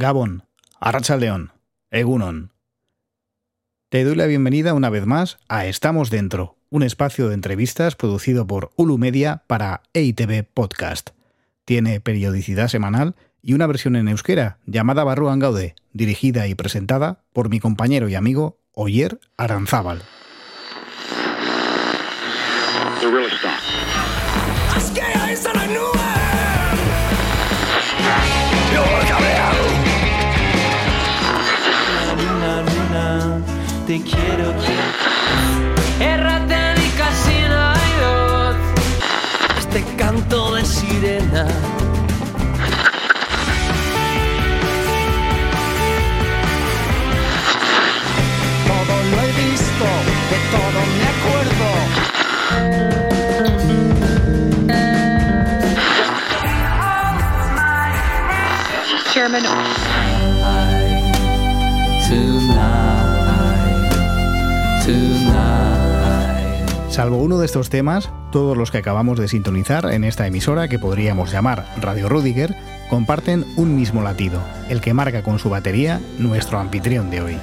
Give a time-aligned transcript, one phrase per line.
[0.00, 0.44] Gabón,
[1.18, 1.52] León,
[1.90, 2.52] Egunon.
[3.90, 8.46] Te doy la bienvenida una vez más a Estamos Dentro, un espacio de entrevistas producido
[8.46, 11.10] por Ulu Media para EITV Podcast.
[11.66, 17.50] Tiene periodicidad semanal y una versión en euskera llamada Barruan Gaude, dirigida y presentada por
[17.50, 20.00] mi compañero y amigo Oyer Aranzábal.
[33.90, 34.90] Te quiero, quiero.
[35.98, 38.58] Erraten ikasi nahi dut
[39.58, 41.44] Este canto de sirena.
[48.70, 49.86] Todo lo he visto,
[50.30, 51.68] de todo me acuerdo.
[59.12, 59.44] Chairman
[67.00, 70.78] Salvo uno de estos temas, todos los que acabamos de sintonizar en esta emisora que
[70.78, 72.54] podríamos llamar Radio Rudiger
[72.90, 77.38] comparten un mismo latido, el que marca con su batería nuestro anfitrión de hoy.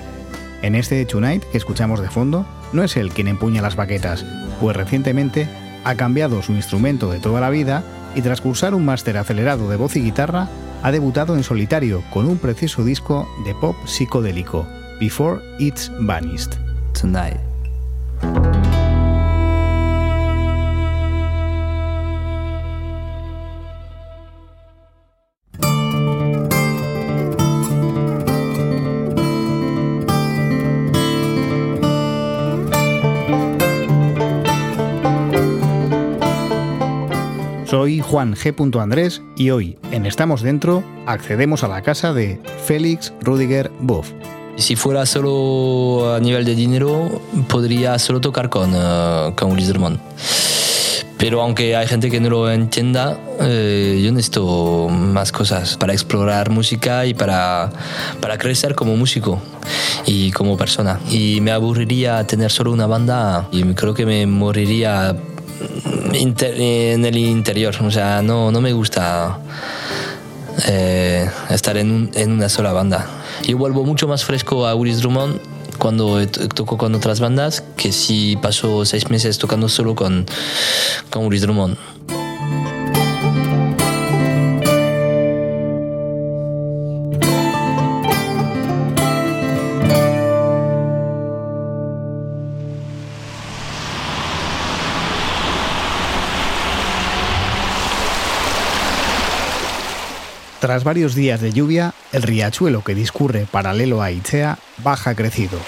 [0.61, 4.23] En este Tonight que escuchamos de fondo, no es él quien empuña las baquetas,
[4.61, 5.49] pues recientemente
[5.83, 9.75] ha cambiado su instrumento de toda la vida y tras cursar un máster acelerado de
[9.75, 10.49] voz y guitarra,
[10.83, 14.67] ha debutado en solitario con un precioso disco de pop psicodélico,
[14.99, 16.51] Before It's Vanished.
[16.93, 17.56] Tonight
[37.87, 38.81] Soy Juan G.
[38.81, 44.11] Andrés y hoy, en Estamos Dentro, accedemos a la casa de Félix Rudiger Buff.
[44.57, 50.01] Si fuera solo a nivel de dinero, podría solo tocar con, eh, con.
[51.17, 56.49] Pero aunque hay gente que no lo entienda, eh, yo necesito más cosas para explorar
[56.49, 57.69] música y para,
[58.19, 59.41] para crecer como músico
[60.05, 60.99] y como persona.
[61.09, 65.15] Y me aburriría tener solo una banda y creo que me moriría
[66.13, 67.75] inter- en el interior.
[67.81, 69.39] O sea, no, no me gusta
[70.67, 73.07] eh, estar en, en una sola banda.
[73.45, 75.39] Yo vuelvo mucho más fresco a Willis Drummond
[75.77, 80.25] cuando to- toco con otras bandas que si paso seis meses tocando solo con,
[81.09, 81.77] con Drummond.
[100.87, 105.59] Varios días de lluvia, el riachuelo que discurre paralelo a Itzea baja crecido.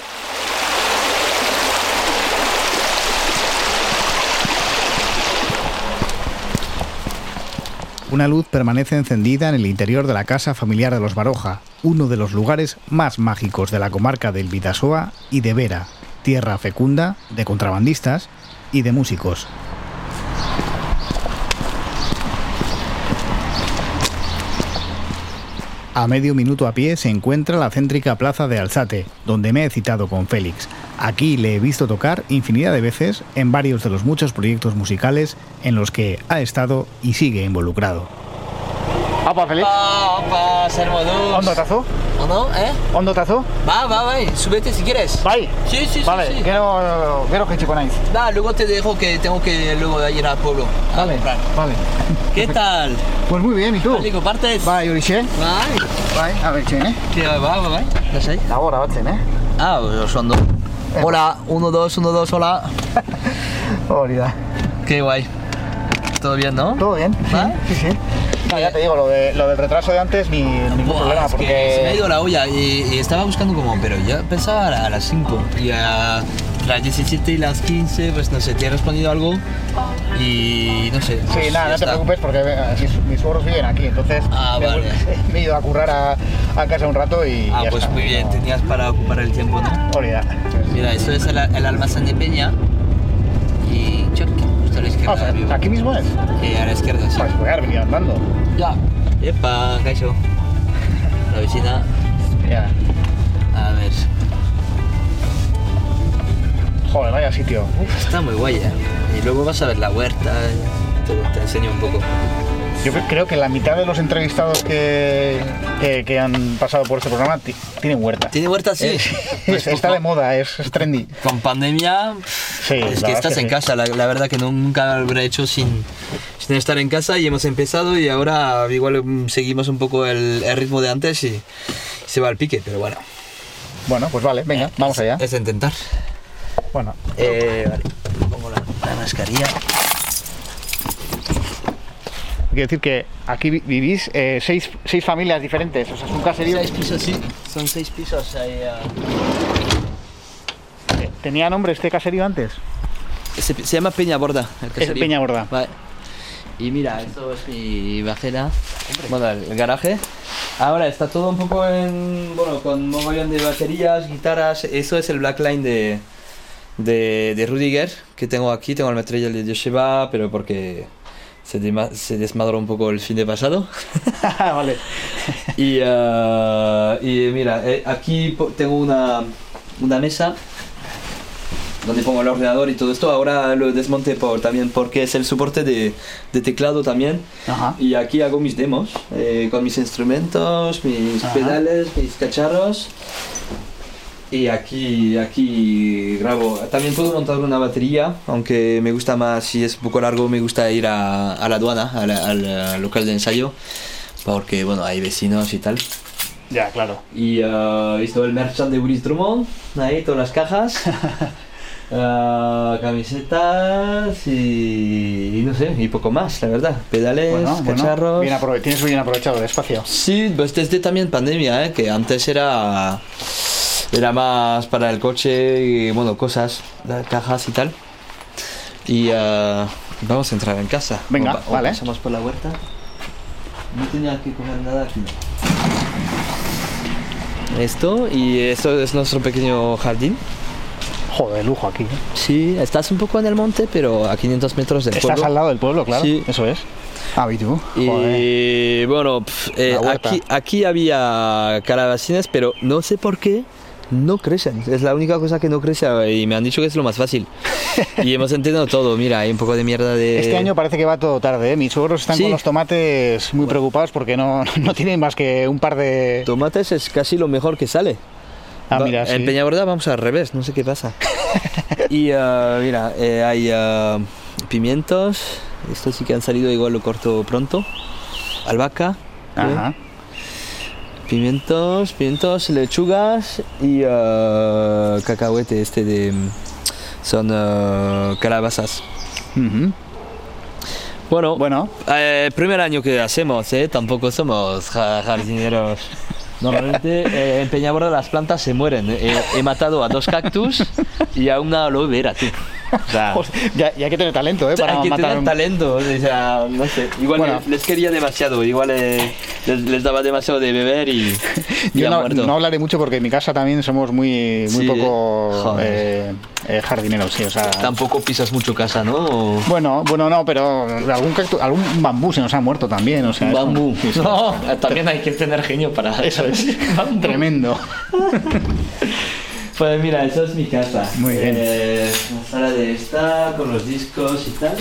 [8.10, 12.08] Una luz permanece encendida en el interior de la casa familiar de los Baroja, uno
[12.08, 15.86] de los lugares más mágicos de la comarca del Vidasoa y de Vera,
[16.22, 18.30] tierra fecunda de contrabandistas
[18.72, 19.46] y de músicos.
[25.92, 29.70] A medio minuto a pie se encuentra la céntrica plaza de Alzate, donde me he
[29.70, 30.68] citado con Félix.
[30.98, 35.36] Aquí le he visto tocar infinidad de veces en varios de los muchos proyectos musicales
[35.64, 38.29] en los que ha estado y sigue involucrado.
[39.26, 39.66] Apa, Félix?
[39.68, 41.34] Apa, Salvador.
[41.38, 41.84] Ondotazo?
[42.20, 42.48] ¿O no?
[42.54, 42.72] ¿Eh?
[42.92, 43.44] Ondotazo?
[43.68, 45.22] Va, va, va, súbete si quieres.
[45.22, 45.48] Bai.
[45.66, 46.42] Sí, sí, sí, sí.
[46.44, 47.92] gero, gero jetxiko naiz.
[48.12, 50.64] Da, luego te dejo que tengo que luego ir al pueblo.
[50.96, 51.36] a comprar.
[51.56, 51.74] vale.
[52.34, 52.96] ¿Qué tal?
[53.28, 53.94] Pues muy bien, ¿y tú?
[53.94, 54.64] Vale, compartes.
[54.64, 55.22] Bai, horixe?
[55.22, 55.78] Bai.
[56.16, 56.96] Bai, abeltzen, eh?
[57.14, 57.80] ¿Qué va, va, va?
[57.80, 58.40] ¿Estás ahí?
[58.48, 59.18] Dago batzen, eh?
[59.58, 60.38] Ah, son dos.
[61.02, 62.62] Hola, uno, dos, uno, dos, hola.
[63.88, 64.34] Hori da.
[64.86, 65.26] Qué guay.
[66.20, 66.74] ¿Todo bien, no?
[66.74, 67.16] ¿Todo bien?
[67.32, 67.52] ¿Va?
[67.68, 67.88] Sí, sí.
[68.50, 71.20] No, ya te digo, lo, de, lo del retraso de antes, ni ningún Buah, problema,
[71.26, 71.72] es que porque...
[71.76, 74.90] se me ha ido la olla y, y estaba buscando como, pero yo pensaba a,
[74.90, 76.22] las 5 y a
[76.66, 79.34] las 17 y las 15, pues no sé, te he respondido algo
[80.20, 81.18] y no sé.
[81.18, 81.86] Sí, pues nada, ya no te está.
[81.86, 84.82] preocupes porque eh, mis, mis suegros viven aquí, entonces Ah, me, he vale.
[84.82, 86.16] vuel- me he ido a currar a,
[86.56, 87.94] a casa un rato y Ah, ya pues está.
[87.94, 89.90] muy bien, tenías para ocupar el tiempo, ¿no?
[89.96, 90.22] Olvida.
[90.72, 92.52] Mira, esto es el, el almacén de Peña
[95.06, 95.32] Ah, izquierda.
[95.32, 95.52] vivo.
[95.52, 96.06] aquí mismo es.
[96.42, 97.18] Eh, a la izquierda, sí.
[97.18, 98.14] Pues voy a venido andando.
[98.58, 98.74] Ya.
[99.22, 100.14] Epa, Caixo.
[101.34, 101.82] La vecina,
[102.48, 102.68] Ya.
[103.56, 103.92] a ver.
[106.92, 107.62] Joder, vaya sitio.
[107.80, 108.72] Uf, está muy guay, ¿eh?
[109.18, 112.00] Y luego vas a ver la huerta, y todo, te enseño un poco.
[112.84, 115.38] Yo cre- creo que la mitad de los entrevistados que,
[115.80, 118.30] que, que han pasado por este programa ti- tienen huerta.
[118.30, 118.74] ¿Tiene huerta?
[118.74, 118.96] Sí.
[119.46, 121.06] Es- está de moda, es, es trendy.
[121.22, 122.14] Con pandemia,
[122.66, 123.50] Sí, es que estás que en sí.
[123.54, 123.76] casa.
[123.76, 125.84] La, la verdad que no, nunca lo hubiera hecho sin,
[126.38, 130.42] sin estar en casa y hemos empezado y ahora igual mm, seguimos un poco el,
[130.44, 131.40] el ritmo de antes y
[132.06, 132.96] se va al pique, pero bueno.
[133.88, 135.18] Bueno, pues vale, venga, vamos allá.
[135.20, 135.72] Es intentar.
[136.72, 137.82] Bueno, Eh, vale,
[138.30, 139.46] pongo la, la mascarilla.
[142.68, 146.20] Quiero decir que aquí vi- vivís eh, seis, seis familias diferentes, o sea, es un
[146.22, 146.58] caserío.
[146.58, 147.16] Seis pisos, sí.
[147.52, 148.34] Son seis pisos.
[148.36, 148.80] ahí, ah.
[151.22, 152.52] ¿Tenía nombre este caserío antes?
[153.38, 154.48] Se, se llama Peña Borda.
[154.62, 155.02] El Es caserío.
[155.02, 155.46] Peña Borda.
[155.50, 155.68] Vale.
[156.58, 158.50] Y mira, esto es mi bajera.
[159.08, 159.98] Bueno, el garaje.
[160.58, 162.34] Ahora está todo un poco en.
[162.36, 164.64] Bueno, con mogollón de baterías, guitarras.
[164.64, 165.98] Eso es el blackline de.
[166.76, 168.74] De, de Rudiger que tengo aquí.
[168.74, 170.86] Tengo el material de Yosheba, pero porque
[171.44, 171.60] se,
[171.94, 173.66] se desmadró un poco el fin de pasado.
[174.38, 174.76] vale.
[175.56, 179.22] Y, eh, y mira, eh, aquí tengo una,
[179.80, 180.34] una mesa
[181.86, 183.10] donde pongo el ordenador y todo esto.
[183.10, 185.92] Ahora lo desmonté por, también porque es el soporte de,
[186.32, 187.20] de teclado también.
[187.46, 187.74] Ajá.
[187.78, 191.34] Y aquí hago mis demos eh, con mis instrumentos, mis Ajá.
[191.34, 192.88] pedales, mis cacharros.
[194.32, 196.58] Y aquí, aquí grabo.
[196.70, 200.40] También puedo montar una batería, aunque me gusta más, si es un poco largo, me
[200.40, 203.52] gusta ir a, a la aduana, al local de ensayo,
[204.24, 205.78] porque bueno, hay vecinos y tal.
[206.50, 207.02] Ya, claro.
[207.14, 209.46] Y uh, esto el merchant de Willis Drummond,
[209.80, 210.80] ahí todas las cajas,
[211.92, 216.76] Ah, camisetas y, y no sé, y poco más, la verdad.
[216.88, 218.20] Pedales, Bueno, bueno, cacharros.
[218.20, 219.82] bien aprove- tienes bien aprovechado el espacio.
[219.84, 221.72] Sí, pues desde también pandemia, ¿eh?
[221.72, 223.00] que antes era
[223.92, 226.60] era más para el coche y bueno, cosas,
[227.08, 227.72] cajas y tal.
[228.86, 229.66] Y ah,
[230.02, 231.00] vamos a entrar en casa.
[231.08, 231.68] Venga, O pa- o vale.
[231.70, 232.50] Pasamos por la huerta.
[233.76, 235.00] No tenía que comer nada aquí.
[237.58, 240.16] Esto y esto es nuestro pequeño jardín.
[241.16, 241.82] Joder, lujo aquí.
[241.82, 241.86] ¿eh?
[242.14, 245.26] Sí, estás un poco en el monte, pero a 500 metros del Estás pueblo.
[245.26, 246.02] al lado del pueblo, claro.
[246.02, 246.22] Sí.
[246.26, 246.58] Eso es.
[247.16, 247.60] Ah, ¿y tú?
[247.76, 249.24] Y bueno,
[249.56, 253.42] eh, aquí, aquí había calabacines, pero no sé por qué
[253.90, 254.62] no crecen.
[254.66, 256.96] Es la única cosa que no crece y me han dicho que es lo más
[256.96, 257.26] fácil.
[258.02, 258.96] y hemos entendido todo.
[258.96, 260.20] Mira, hay un poco de mierda de...
[260.20, 261.56] Este año parece que va todo tarde, ¿eh?
[261.56, 262.22] Mis suegros están Sí.
[262.22, 266.22] con los tomates muy preocupados porque no, no tienen más que un par de...
[266.26, 267.96] Tomates es casi lo mejor que sale.
[268.68, 269.26] Ah, mira, En sí.
[269.26, 270.92] Peñaborda vamos al revés, no sé qué pasa.
[271.90, 273.98] y ah, mira, eh, hay ah,
[274.48, 275.38] pimientos.
[275.72, 277.64] Estos sí que han salido, igual lo corto pronto.
[278.46, 278.96] Albahaca.
[279.34, 279.74] Ajá.
[281.10, 286.14] Pimientos, pimientos, lechugas y ah, cacahuete este de...
[287.02, 288.80] Son ah, calabazas.
[291.10, 293.66] Bueno, Bueno, eh, primer año que hacemos, ¿eh?
[293.66, 295.80] Tampoco somos ja- jardineros.
[296.40, 298.88] Normalmente eh, en Peñaborda las plantas se mueren.
[298.88, 300.62] Eh, he matado a dos cactus
[301.16, 302.26] y a una aloe vera, tú.
[303.16, 304.54] O sea, ya, ya hay que tener talento, ¿eh?
[304.56, 305.74] Para hay que matar tener un- talento.
[305.76, 306.88] O sea, no sé.
[307.00, 307.40] Igual Bueno.
[307.48, 308.44] les quería demasiado.
[308.44, 309.12] Igual eh,
[309.46, 311.14] les, les daba demasiado de beber y,
[311.74, 314.66] y Yo no, no hablaré mucho porque en mi casa también somos muy, muy Sí,
[314.66, 316.12] poco eh,
[316.48, 317.50] eh, jardineros, sí, o sea...
[317.50, 318.96] Tampoco pisas mucho casa, ¿no?
[318.96, 323.32] O- Bueno, bueno, no, pero algún, algún bambú se nos ha muerto también, o sea...
[323.32, 323.74] Bambú.
[323.80, 323.92] sí.
[324.02, 326.46] No, también hay que tener genio para Eso es,
[327.00, 327.58] tremendo.
[329.60, 330.90] Pues mira, esa es mi casa.
[330.96, 331.34] Muy bien.
[331.38, 334.56] Eh, una sala de esta con los discos y tal.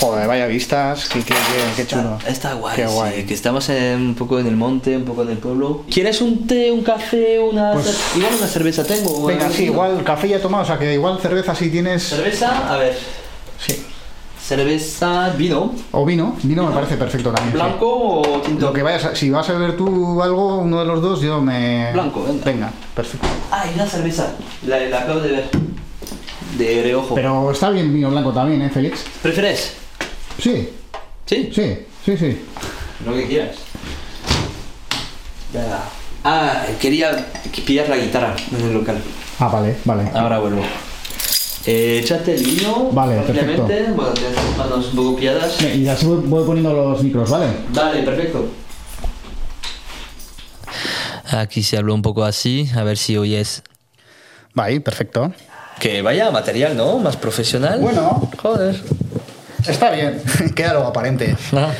[0.00, 2.16] Joder, vaya vistas, qué, qué, qué- qué chulo.
[2.18, 3.24] Está, está guay, Qué sí, guay.
[3.26, 5.84] que estamos en- un poco en el monte, un poco en el pueblo.
[5.88, 9.24] ¿Quieres un té, un café, una Pues- igual una cerveza tengo?
[9.24, 12.02] Venga, sí, igual café ya tomado, o sea que igual cerveza si tienes...
[12.02, 12.98] Cerveza, a ver.
[13.64, 13.84] Sí.
[14.46, 17.52] Cerveza, vino, O vino, vino me parece perfecto también.
[17.52, 17.54] sí.
[17.54, 18.66] blanco o tinto.
[18.66, 21.40] Lo que vayas a- si vas a beber tú algo, uno de los dos, yo
[21.40, 21.90] me...
[21.94, 22.70] Blanco, venga.
[22.94, 23.26] perfecto.
[23.50, 24.34] Ah, y una cerveza.
[24.66, 25.44] La, la acabo de ver.
[26.58, 27.14] De reojo.
[27.14, 29.04] Pero está bien vino blanco también, ¿eh, Félix?
[29.22, 29.72] ¿Prefieres?
[30.38, 30.68] Sí,
[31.26, 31.50] Sí.
[31.54, 32.40] sí, sí, sí.
[33.06, 33.56] Lo que quieras.
[35.52, 35.80] Venga.
[36.22, 37.26] Ah, quería
[37.66, 38.96] pillar la guitarra en el local.
[39.38, 40.10] Ah, vale, vale.
[40.14, 40.62] Ahora vuelvo.
[41.66, 42.90] Eh, échate el vino.
[42.92, 43.86] Vale, rápidamente.
[43.94, 45.62] Bueno, tienes las manos un poco piadas.
[45.62, 47.46] Y así voy, voy poniendo los micros, ¿vale?
[47.70, 48.46] Vale, perfecto.
[51.30, 53.62] Aquí se habló un poco así, a ver si oyes.
[54.52, 55.32] Vale, perfecto.
[55.80, 56.98] Que vaya material, ¿no?
[56.98, 57.80] Más profesional.
[57.80, 58.30] Bueno.
[58.40, 58.80] Joder.
[59.66, 60.22] Está bien,
[60.54, 61.34] queda lo aparente.
[61.52, 61.72] Ah,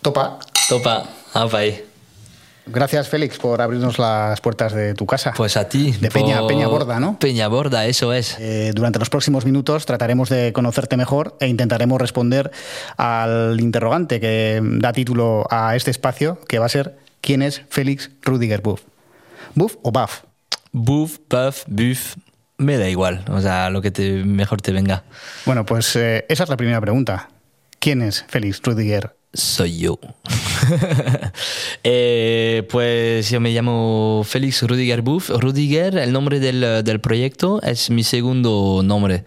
[0.00, 0.38] Topa.
[0.68, 1.84] Topa, apa ahí.
[2.66, 5.32] Gracias, Félix, por abrirnos las puertas de tu casa.
[5.36, 5.92] Pues a ti.
[5.92, 7.18] De Peña, Peña Borda, ¿no?
[7.18, 8.38] Peña Borda, eso es.
[8.38, 12.50] Eh, durante los próximos minutos trataremos de conocerte mejor e intentaremos responder
[12.96, 18.10] al interrogante que da título a este espacio, que va a ser ¿quién es Félix
[18.22, 18.82] Rudiger Buff?
[19.54, 20.22] ¿Buff o Buff?
[20.72, 22.16] Buff, Buff, Buff,
[22.58, 25.02] me da igual, o sea, lo que te, mejor te venga.
[25.46, 27.30] Bueno, pues eh, esa es la primera pregunta.
[27.80, 29.98] ¿Quién es Félix Rudiger soy yo.
[31.84, 35.30] eh, pues yo me llamo Félix Rudiger Buff.
[35.30, 39.24] Rudiger, el nombre del, del, proyecto, es mi segundo nombre.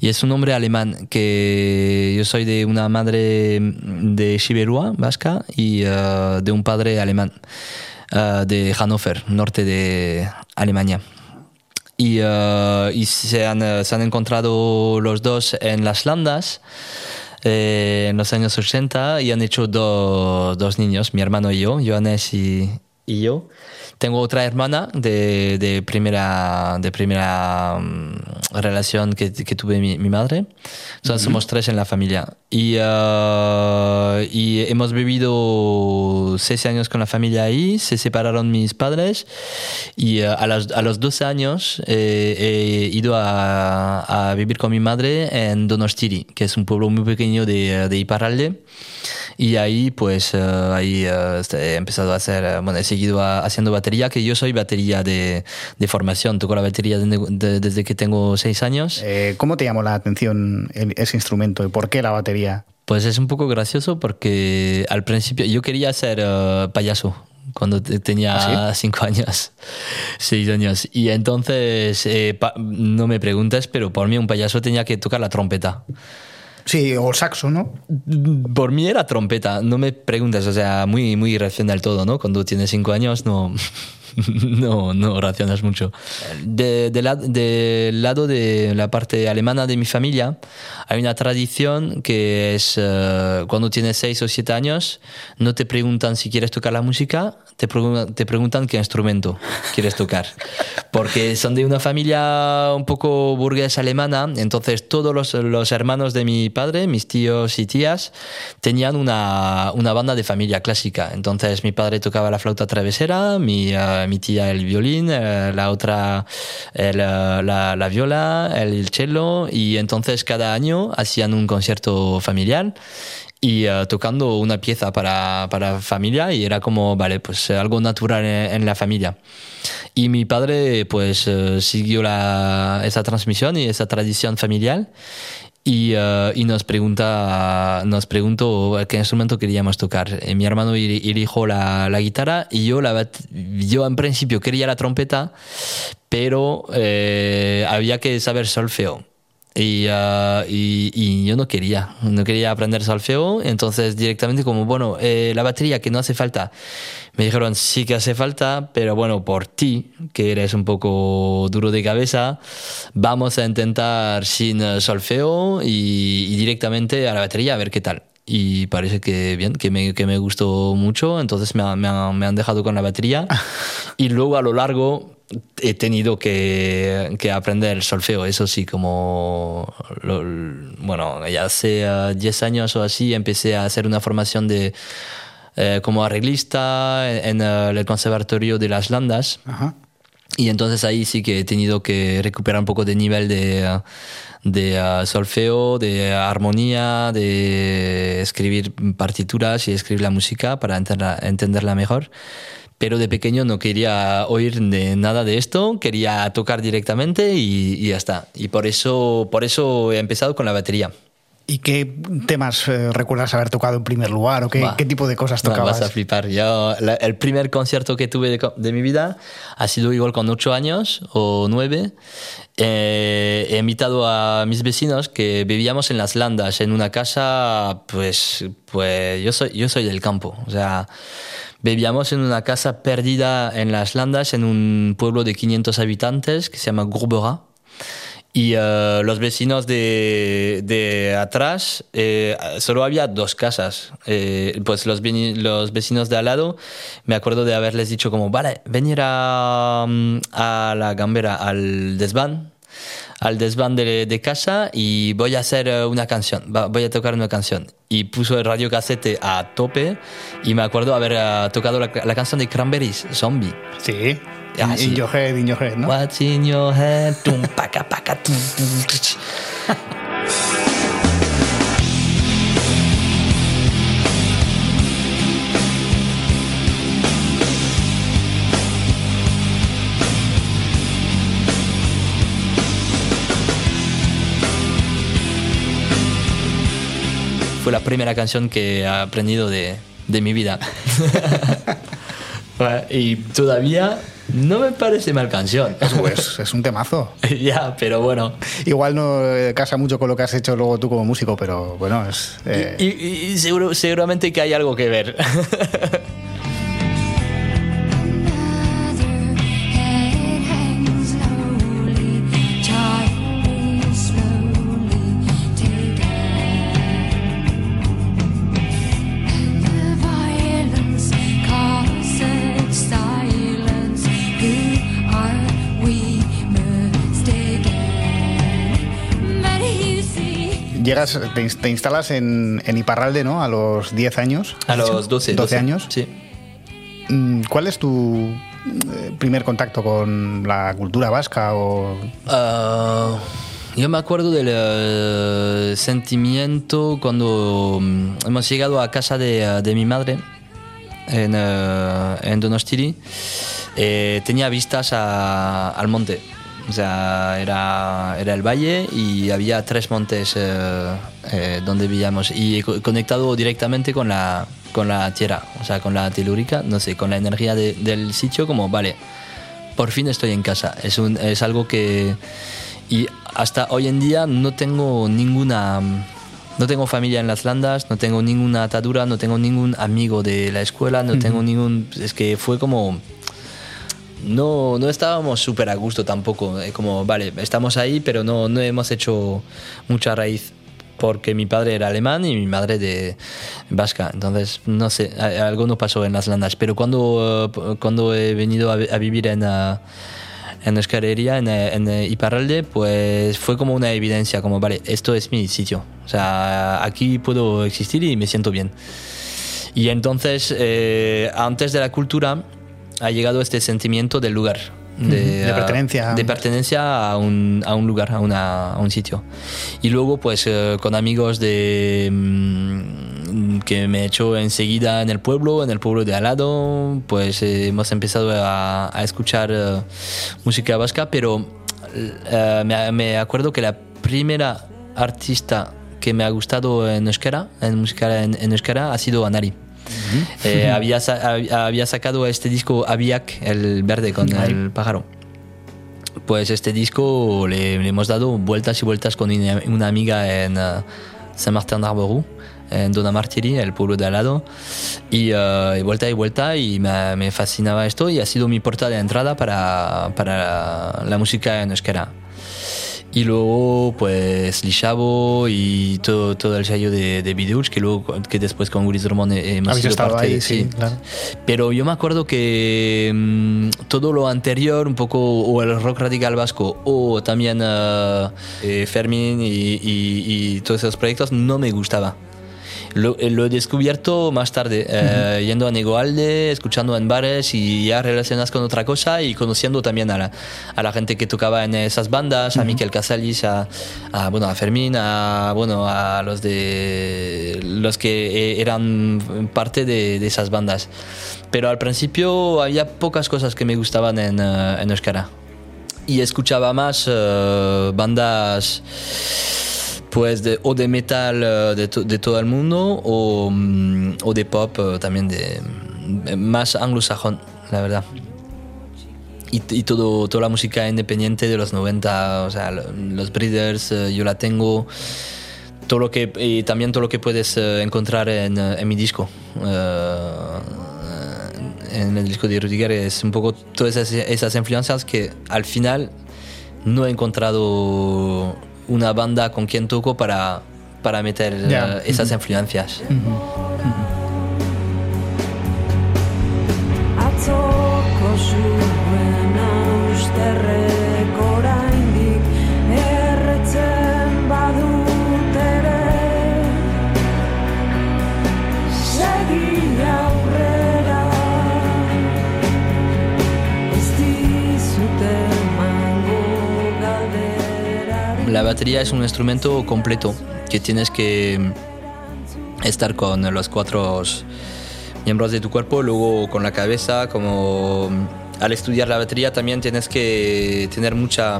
[0.00, 5.84] Y es un nombre alemán, que yo soy de una madre de Chiberua, vasca, y
[5.84, 7.32] uh, de un padre alemán,
[8.12, 11.00] uh, de Hannover, norte de Alemania.
[11.96, 16.60] Y, y se, han, se han encontrado los dos en las Landas
[17.44, 22.34] eh, en los años 80 y han hecho dos niños, mi hermano y yo, Johannes
[22.34, 23.48] y yo.
[23.98, 28.14] Tengo otra hermana de, de primera, de primera um,
[28.52, 30.46] relación que, que, tuve mi, mi madre.
[30.96, 32.36] Entonces, Somos tres en la familia.
[32.48, 37.80] Y, uh, y hemos vivido seis años con la familia ahí.
[37.80, 39.26] Se separaron mis padres.
[39.96, 44.70] Y uh, a, los, a los 12 años eh, he ido a, a, vivir con
[44.70, 48.62] mi madre en Donostiri, que es un pueblo muy pequeño de, de Iparralde.
[49.40, 54.24] Y ahí, pues, uh, ahí he empezado a hacer, bueno, he seguido haciendo batería que
[54.24, 55.44] yo soy batería de,
[55.78, 59.00] de formación, toco la batería desde que tengo seis años.
[59.04, 62.64] Eh, ¿Cómo te llamó la atención ese instrumento y por qué la batería?
[62.84, 67.14] Pues es un poco gracioso porque al principio yo quería ser uh, payaso
[67.54, 69.52] cuando tenía ¿Ah, cinco años,
[70.18, 70.88] seis años.
[70.92, 75.28] Y entonces, eh, no me preguntes, pero por mí un payaso tenía que tocar la
[75.28, 75.84] trompeta.
[76.68, 77.72] Sí, o saxo, ¿no?
[78.54, 82.18] Por mí era trompeta, no me preguntes, o sea, muy, muy racional todo, ¿no?
[82.18, 83.54] Cuando tienes cinco años no,
[84.42, 85.92] no, no racionas mucho.
[86.44, 90.38] De, de del lado de la parte alemana de mi familia,
[90.86, 95.00] hay una tradición que es uh, cuando tienes seis o siete años,
[95.38, 99.38] no te preguntan si quieres tocar la música, te, preguntan, te preguntan qué instrumento
[99.74, 100.26] quieres tocar.
[100.92, 106.24] Porque son de una familia un poco burguesa alemana, entonces todos los, los hermanos de
[106.24, 108.12] mi padre, mis tíos y tías,
[108.60, 111.10] tenían una, una banda de familia clásica.
[111.12, 115.70] Entonces mi padre tocaba la flauta travesera, mi, uh, mi tía el violín, uh, la
[115.70, 116.26] otra
[116.74, 122.74] el, la, la, viola, el cello, y entonces cada año hacían un concierto familiar
[123.40, 128.24] y uh, tocando una pieza para, para, familia y era como, vale, pues algo natural
[128.24, 129.16] en, en la familia.
[129.94, 134.88] Y mi padre pues uh, siguió la, esa transmisión y esa tradición familiar
[135.64, 140.20] y, uh, y, nos pregunta nos preguntó qué instrumento queríamos tocar.
[140.26, 144.76] Y mi hermano eligió la, la, guitarra y yo, la, yo en principio quería la
[144.76, 145.32] trompeta,
[146.08, 149.04] pero eh, había que saber solfeo.
[149.58, 154.96] Y, uh, y, y, yo no quería, no quería aprender solfeo, entonces directamente como, bueno,
[155.00, 156.52] eh, la batería que no hace falta.
[157.16, 161.72] Me dijeron, sí que hace falta, pero bueno, por ti, que eres un poco duro
[161.72, 162.38] de cabeza,
[162.94, 167.80] vamos a intentar sin eh, solfeo y, y directamente a la batería a ver qué
[167.80, 172.26] tal y parece que bien, que me, que me gustó mucho, entonces me, me, me,
[172.26, 173.26] han dejado con la batería
[173.96, 175.17] y luego a lo largo
[175.60, 180.22] he tenido que, que aprender solfeo, eso sí, como, lo,
[180.78, 184.72] bueno, ya hace 10 años o así empecé a hacer una formación de
[185.56, 189.40] eh, como arreglista en, en, el Conservatorio de las Landas.
[189.44, 189.74] Ajá.
[190.36, 193.80] Y entonces ahí sí que he tenido que recuperar un poco de nivel de,
[194.44, 201.74] de uh, solfeo, de armonía, de escribir partituras y escribir la música para entenderla, entenderla
[201.74, 202.10] mejor
[202.78, 207.88] pero de pequeño no quería oír de nada de esto, quería tocar directamente y, y,
[207.88, 208.28] ya está.
[208.34, 210.92] Y por eso, por eso he empezado con la batería.
[211.50, 211.90] ¿Y qué
[212.26, 215.80] temas eh, recuerdas haber tocado en primer lugar o qué, qué tipo de cosas tocabas?
[215.80, 216.28] Vas a flipar.
[216.28, 219.16] Yo, la, el primer concierto que tuve de, de, mi vida
[219.56, 221.92] ha sido igual con ocho años o nueve.
[222.58, 228.44] Eh, he invitado a mis vecinos que vivíamos en las Landas, en una casa, pues,
[228.70, 230.36] pues yo soy, yo soy del campo.
[230.46, 230.86] O sea,
[231.62, 236.58] vivíamos en una casa perdida en las Landas, en un pueblo de 500 habitantes que
[236.58, 237.42] se llama Gurbera.
[238.32, 243.92] Y uh, los vecinos de, de atrás, eh, solo había dos casas.
[244.06, 246.56] Eh, pues los, los, vecinos de al lado,
[247.04, 249.86] me acuerdo de haberles dicho como, vale, venir a,
[250.32, 252.52] a la gambera, al desván,
[253.20, 257.14] al desván de, de casa y voy a hacer eh, una canción, voy a tocar
[257.14, 257.66] una canción.
[257.88, 259.98] Y puso el radio cassette a tope
[260.44, 263.52] y me acuerdo haber eh, tocado la, la canción de Cranberries, Zombie.
[263.78, 264.18] Sí.
[264.60, 264.84] Ah, in, sí.
[264.86, 265.88] in your head, in your head, ¿no?
[265.88, 267.14] What's in your head?
[267.22, 268.66] Tum, paca, paca, tum, tum,
[287.68, 290.58] Fue la primera canción que he aprendido de, de mi vida.
[292.90, 293.98] Y todavía
[294.34, 295.76] no me parece mal canción.
[296.00, 297.12] Pues es un temazo.
[297.40, 298.32] ya, pero bueno.
[298.64, 301.76] Igual no eh, casa mucho con lo que has hecho luego tú como músico, pero
[301.78, 302.36] bueno, es...
[302.46, 305.14] eh, Y, y- y seguro, seguramente que hay algo que ver.
[331.06, 333.42] Llegas, te, ins- te instalas en, en Iparralde, ¿no?
[333.42, 334.56] A los 10 años.
[334.66, 335.86] A los 12, 12 años.
[335.88, 336.06] Sí.
[337.08, 338.16] Mm, ¿Cuál es tu
[338.66, 341.54] eh, primer contacto con la cultura vasca?
[341.54, 341.96] O...
[342.26, 343.16] Ah,
[343.76, 349.74] yo me acuerdo del eh, sentimiento cuando mm, hemos llegado a casa de, eh, de
[349.74, 350.18] mi madre
[351.06, 352.94] en, en Donostiri.
[353.76, 356.20] Eh, tenía vistas a- al monte.
[356.68, 360.96] O sea, era, era el valle y había tres montes eh,
[361.32, 365.94] eh, donde vivíamos y co- conectado directamente con la, con la tierra, o sea, con
[365.94, 368.96] la telúrica, no sé, con la energía de- del sitio, como, vale,
[369.76, 370.74] por fin estoy en casa.
[370.82, 372.14] Es, un, es algo que...
[372.90, 375.80] Y hasta hoy en día no tengo ninguna...
[376.58, 380.50] No tengo familia en las landas, no tengo ninguna atadura, no tengo ningún amigo de
[380.50, 381.88] la escuela, no tengo ningún...
[381.98, 382.98] Es que fue como...
[384.24, 386.60] No, no estábamos súper a gusto tampoco.
[386.60, 389.42] eh, Como, vale, estamos ahí, pero no, no hemos hecho
[389.88, 390.52] mucha raíz
[390.98, 393.16] porque mi padre era alemán y mi madre de
[393.70, 394.10] vasca.
[394.12, 396.56] Entonces, no sé, algo no pasó en las landas.
[396.56, 399.80] Pero cuando, eh, cuando he venido a, vi- a vivir en, ah,
[400.64, 404.82] en Euskal Herria, en, eh, en eh, Iparralde, pues fue como una evidencia, como, vale,
[404.86, 405.84] esto es mi sitio.
[406.04, 408.72] O sea, aquí puedo existir y me siento bien.
[409.76, 412.42] Y entonces, eh, antes de la cultura,
[413.00, 414.58] ha llegado este sentimiento del lugar.
[414.98, 416.14] De, De pertenencia.
[416.14, 419.22] De pertenencia a un, a un lugar, a, una- a un sitio.
[419.80, 425.20] Y luego, pues, eh, con amigos de mm, que me he hecho enseguida en el
[425.20, 429.80] pueblo, en el pueblo de al lado, pues eh, hemos empezado a, a escuchar eh,
[430.44, 431.46] música vasca, pero
[431.94, 437.78] eh, me, me acuerdo que la primera artista que me ha gustado en euskera, en
[437.78, 439.52] música en, en euskera, ha sido Anari.
[440.44, 440.98] Eh, había,
[441.66, 444.50] había sacado este disco Aviak, el verde con Ahí.
[444.50, 445.04] el pájaro.
[446.26, 450.56] Pues este disco le, le hemos dado vueltas y vueltas con una, una amiga en
[450.56, 450.82] eh,
[451.36, 452.24] Saint-Martin-d'Arbourou,
[452.70, 454.44] en Dona Martiri, el pueblo de al lado.
[455.10, 458.60] Y, eh, y vuelta y vuelta y me, me fascinaba esto y ha sido mi
[458.60, 462.10] puerta de entrada para, para la música en euskera.
[463.12, 467.34] Y luego, pues, Lishabo y todo, todo el sello de, de
[467.70, 470.96] que, luego, que después con Willis Drummond hemos Habéis sido parte ahí, de- sí, claro.
[471.46, 476.36] Pero yo me acuerdo que mm, todo lo anterior, un poco, o el rock radical
[476.36, 478.28] vasco, o también eh,
[478.62, 480.24] eh, Fermín y, y-
[480.56, 482.14] y todos esos proyectos, no me gustaba.
[482.94, 487.86] Lo, eh, lo he descubierto más tarde, eh, yendo a Negoalde, escuchando en bares y
[487.86, 490.30] ya relacionadas con otra cosa y conociendo también a la,
[490.74, 493.68] a la gente que tocaba en esas bandas, a Miquel Casalis, a,
[494.12, 500.18] a, bueno, a Fermín, a, bueno, a los, de, los que eh, eran parte de,
[500.18, 500.88] de esas bandas.
[501.50, 505.28] Pero al principio había pocas cosas que me gustaban en, en Euskara.
[506.06, 507.06] Y escuchaba más
[507.94, 508.82] bandas
[510.10, 514.32] pues de, o de metal eh, de, to- de todo el mundo o, mm, o
[514.34, 517.40] de pop eh, también de mm, más anglosajón
[517.70, 518.04] la verdad.
[519.50, 524.14] Y, todo toda la música independiente de los 90 o sea lo- los Breeders eh,
[524.14, 524.86] yo la tengo
[525.86, 529.26] todo lo que y también todo lo que puedes encontrar en, mi disco.
[531.90, 536.10] En el disco de Rudiger es un poco todas esas, esas influencias que al final
[536.84, 538.54] no he encontrado
[538.88, 540.62] una banda con quien toco para,
[541.02, 543.02] para meter eh, esas influencias.
[568.78, 570.36] Batería es un instrumento completo
[570.70, 571.72] que tienes que
[572.84, 574.22] estar con los cuatro
[575.24, 578.08] miembros de tu cuerpo, luego con la cabeza, como
[578.60, 581.58] al estudiar la batería también tienes que tener mucha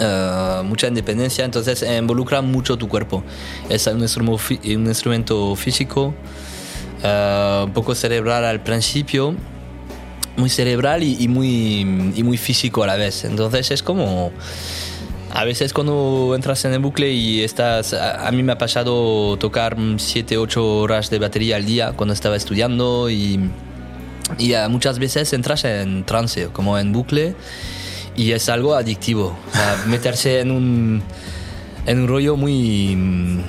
[0.00, 3.22] eh, mucha independencia, entonces involucra mucho tu cuerpo.
[3.68, 6.14] Es un instrumento, fí- un instrumento físico,
[7.04, 9.36] eh, un poco cerebral al principio,
[10.36, 13.22] muy cerebral y, y muy, y muy físico a la vez.
[13.24, 14.32] Entonces es como...
[15.34, 17.94] A veces cuando entras en el bucle y estás...
[17.94, 22.12] A, a mí me ha pasado tocar 7, 8 horas de batería al día cuando
[22.12, 23.40] estaba estudiando y,
[24.38, 27.34] y muchas veces entras en trance, como en bucle,
[28.14, 29.34] y es algo adictivo.
[29.48, 31.02] O sea, meterse en un,
[31.86, 33.40] en un rollo muy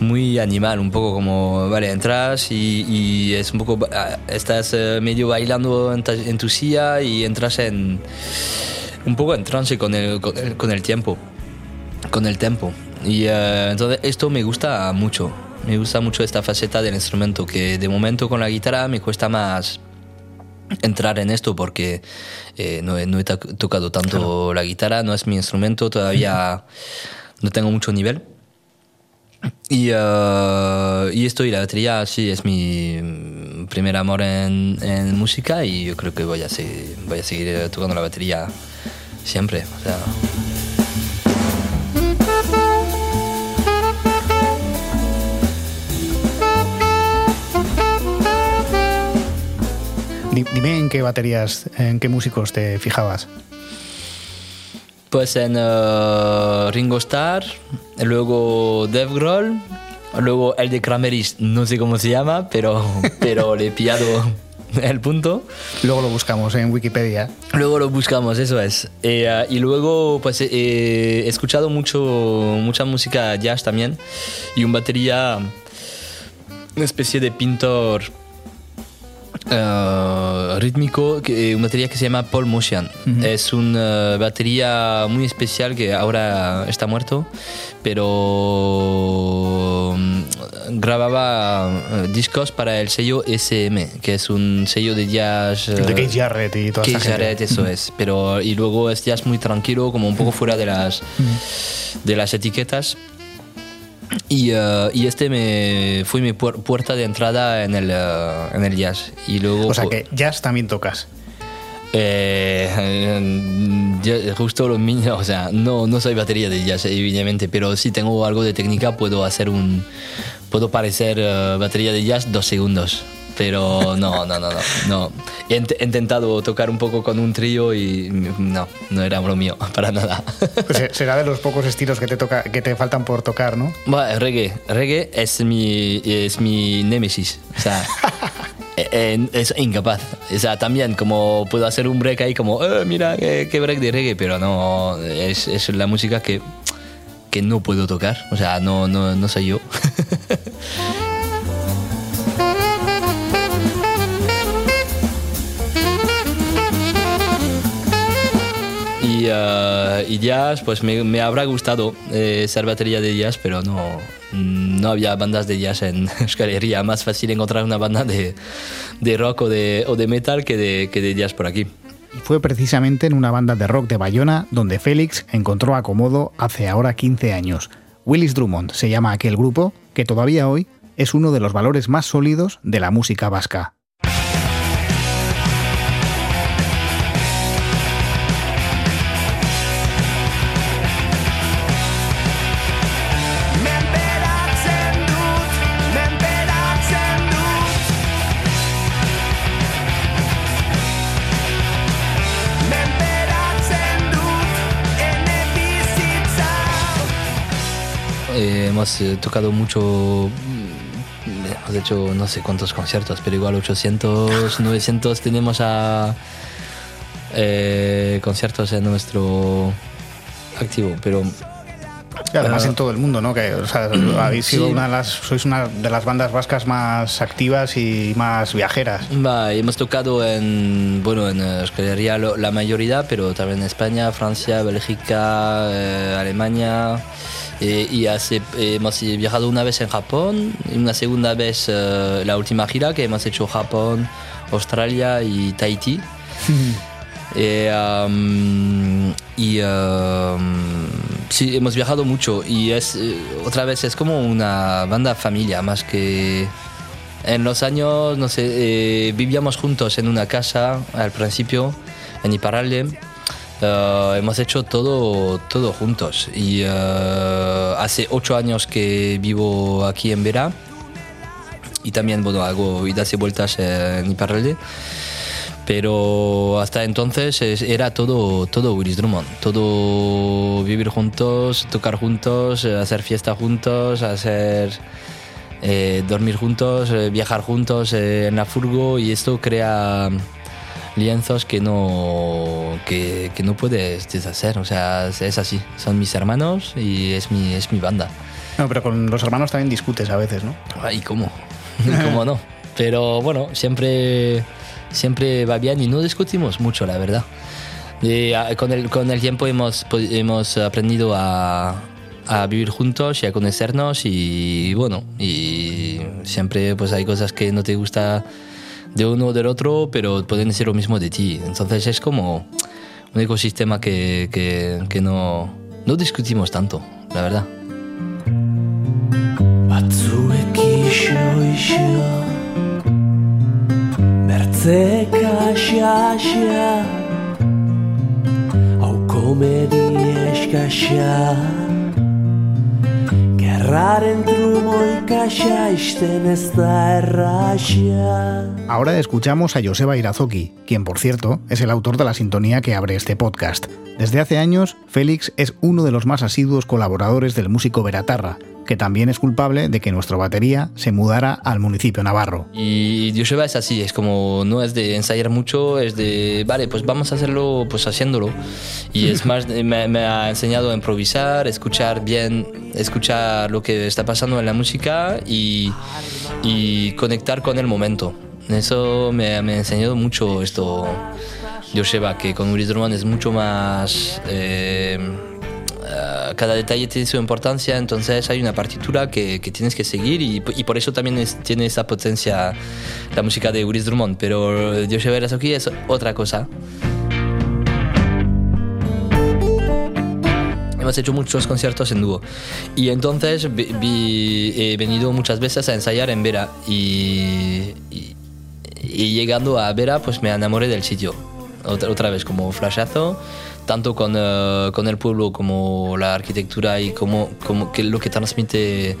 [0.00, 3.78] muy animal, un poco como, vale, entras y, y es un poco,
[4.28, 7.98] estás eh, medio bailando en, ta- en tu silla y entras en,
[9.06, 11.16] un poco en trance con el, con el, con el tiempo,
[12.10, 12.72] con el tempo.
[13.04, 15.32] Y eh, entonces esto me gusta mucho,
[15.66, 19.28] me gusta mucho esta faceta del instrumento, que de momento con la guitarra me cuesta
[19.28, 19.80] más
[20.82, 22.02] entrar en esto porque
[22.56, 26.64] eh, no, he- no he to- tocado tanto la guitarra, no es mi instrumento, todavía
[27.40, 28.22] no tengo mucho nivel.
[29.68, 35.64] Y, eh, y esto y la batería sí es mi primer amor en, en música
[35.64, 38.48] y yo creo que voy a, seguir, voy a seguir tocando la batería
[39.24, 39.64] siempre.
[39.78, 39.96] O sea,
[50.32, 53.28] Di- Dime en qué baterías, en qué músicos te fijabas.
[55.10, 57.44] Pues en eh, Ringo Starr,
[58.02, 59.58] luego Dave Grohl,
[60.20, 62.84] luego el de Cranberries, no sé cómo se llama, pero,
[63.20, 64.04] pero le he pillado
[64.82, 65.42] el punto.
[65.82, 67.30] Luego lo buscamos en Wikipedia.
[67.52, 68.88] Luego lo buscamos, eso es.
[69.02, 73.96] Eh, y luego pues eh, he escuchado mucho, mucha música jazz también
[74.56, 75.38] y un batería,
[76.76, 78.02] una especie de pintor
[79.50, 82.90] eh, rítmico, que, una batería que se llama Paul Motion.
[83.22, 87.26] Es una batería muy especial que ahora está muerto,
[87.82, 88.04] pero
[89.96, 90.22] mm,
[90.80, 95.66] grababa eh, discos para el sello SM, que es un sello de jazz.
[95.66, 97.10] De eh, Keith Jarrett y toda Keith gente.
[97.10, 97.92] Jarrett, eso es.
[97.96, 101.02] Pero, y luego es jazz muy tranquilo, como un poco fuera de las,
[102.04, 102.96] de las etiquetas.
[104.28, 108.64] Y, eh, y este me, fue mi puer- puerta de entrada en el, eh, en
[108.64, 109.12] el jazz.
[109.26, 111.08] Y luego, O sea que jazz también tocas.
[111.92, 112.68] eh,
[114.02, 117.90] yo- justo lo mismo, o sea, no, no soy batería de jazz, evidentemente, pero si
[117.90, 119.84] tengo algo de técnica, puedo hacer un.
[120.50, 123.02] Puedo parecer eh, batería de jazz dos segundos.
[123.38, 124.58] Pero no, no, no, no.
[124.88, 125.12] no.
[125.48, 129.36] He int- he intentado tocar un poco con un trío y no, no era lo
[129.36, 130.22] mío, para nada.
[130.66, 133.72] Pues será de los pocos estilos que te toca, que te faltan por tocar, ¿no?
[133.86, 137.38] Bueno, reggae, reggae es mi, es mi némesis.
[137.56, 137.86] O sea,
[138.76, 140.00] eh, eh, es incapaz.
[140.34, 143.78] O sea, también como puedo hacer un break ahí como, "Eh, mira, qué, qué break
[143.78, 146.40] de reggae, pero no, es, es la música que,
[147.30, 148.18] que no puedo tocar.
[148.32, 149.60] O sea, no, no, no soy yo.
[159.18, 163.98] Y, eh, y jazz, pues me, habrá gustado eh, ser batería de jazz, pero no,
[164.32, 166.84] no había bandas de jazz en Euskal Herria.
[166.84, 168.36] Más fácil encontrar una banda de,
[169.00, 171.66] de rock o de, o de metal que de, que de jazz por aquí.
[172.14, 176.68] Y fue precisamente en una banda de rock de Bayona donde Félix encontró acomodo hace
[176.68, 177.70] ahora 15 años.
[178.04, 182.06] Willis Drummond se llama aquel grupo que todavía hoy es uno de los valores más
[182.06, 183.77] sólidos de la música vasca.
[208.78, 215.20] Hemos eh, tocado mucho, mm, hemos hecho no sé cuántos conciertos, pero igual 800, 900
[215.20, 216.14] tenemos a
[217.34, 219.72] eh, conciertos en nuestro
[220.60, 221.24] activo, pero
[222.34, 222.68] además Ah.
[222.68, 223.34] en todo el mundo, ¿no?
[223.34, 224.72] Que o sea, habéis sido sí.
[224.72, 229.06] una de las, sois una de las bandas vascas más activas y más viajeras.
[229.10, 231.38] Va, hemos tocado en, bueno, en
[232.18, 237.00] lo- la mayoría, pero también en España, Francia, Bélgica, eh, Alemania.
[237.60, 242.36] Eh, y hace, eh, hemos viajado una vez en Japón, una segunda vez eh, la
[242.36, 244.08] última gira que hemos hecho Japón,
[244.52, 246.00] Australia y Tahití.
[247.36, 247.70] Eh,
[248.06, 250.86] um, y um,
[251.28, 252.98] sí, hemos viajado mucho y es
[253.44, 256.48] otra vez es como una banda familia más que
[257.24, 261.74] en los años, no sé, vivíamos juntos en una casa al principio
[262.24, 262.98] en Iparralde.
[263.60, 270.22] Eh, hemos hecho todo, todo juntos y eh, hace ocho años que vivo aquí en
[270.22, 270.52] Vera
[271.82, 274.56] y también bueno, hago idas y vueltas en Iparralde.
[275.66, 279.26] Pero hasta entonces es- era todo, todo Willis Drummond.
[279.40, 284.70] Todo vivir juntos, tocar juntos, hacer fiesta juntos, hacer
[285.60, 290.08] eh, dormir juntos, eh, viajar juntos eh, en la furgo y esto crea
[290.98, 294.58] lienzos que no, que, que no puedes deshacer.
[294.58, 295.60] O sea, es, así.
[295.76, 298.08] Son mis hermanos y es mi, es mi banda.
[298.58, 300.54] No, pero con los hermanos también discutes a veces, ¿no?
[300.82, 301.30] Ay, ¿cómo?
[302.04, 302.38] ¿Cómo no?
[302.76, 304.44] Pero bueno, siempre,
[304.90, 307.24] siempre va bien y no discutimos mucho, la verdad.
[308.02, 311.80] Y, con, el, con el tiempo hemos, po- hemos aprendido a,
[312.28, 317.64] a vivir juntos y a conocernos y bueno, y siempre pues hay cosas que no
[317.64, 318.24] te gusta
[318.94, 321.40] de uno o del otro, pero pueden ser lo mismo de ti.
[321.44, 322.46] Entonces es como
[323.14, 325.50] un ecosistema que, que, no,
[325.86, 326.82] no discutimos tanto,
[327.14, 327.44] la verdad.
[348.68, 352.74] Ahora escuchamos a Joseba Irazoki, quien por cierto es el autor de la sintonía que
[352.74, 353.66] abre este podcast.
[353.98, 358.76] Desde hace años, Félix es uno de los más asiduos colaboradores del músico Veratarra, que
[358.76, 362.46] también es culpable de que nuestra batería se mudara al municipio navarro.
[362.52, 366.86] Y Yosheba es así, es como, no es de ensayar mucho, es de, vale, pues
[366.86, 368.30] vamos a hacerlo, pues haciéndolo.
[368.92, 374.04] Y es más, me, me ha enseñado a improvisar, escuchar bien, escuchar lo que está
[374.04, 375.72] pasando en la música y,
[376.44, 378.14] y conectar con el momento.
[378.48, 380.86] Eso me, me ha enseñado mucho esto,
[381.74, 384.20] Yosheba, que con Willis Drummond es mucho más...
[384.28, 384.98] eh,
[385.90, 390.20] Uh, cada detalle tiene su importancia, entonces hay una partitura que, que tienes que seguir
[390.20, 392.52] y, y por eso también es- tiene esa potencia
[393.16, 396.46] la música de Willis Drummond, pero Yoshua Irazuki es otra cosa.
[400.78, 402.20] Hemos hecho muchos conciertos en dúo
[402.76, 408.14] y entonces vi- vi- he venido muchas veces a ensayar en Vera y, y-
[408.82, 411.14] y llegando a Vera pues me enamoré del sitio
[411.68, 413.18] otra, otra vez como flashazo
[413.68, 418.08] tanto con, eh, con el pueblo como la arquitectura y como, como que lo que
[418.08, 418.96] transmite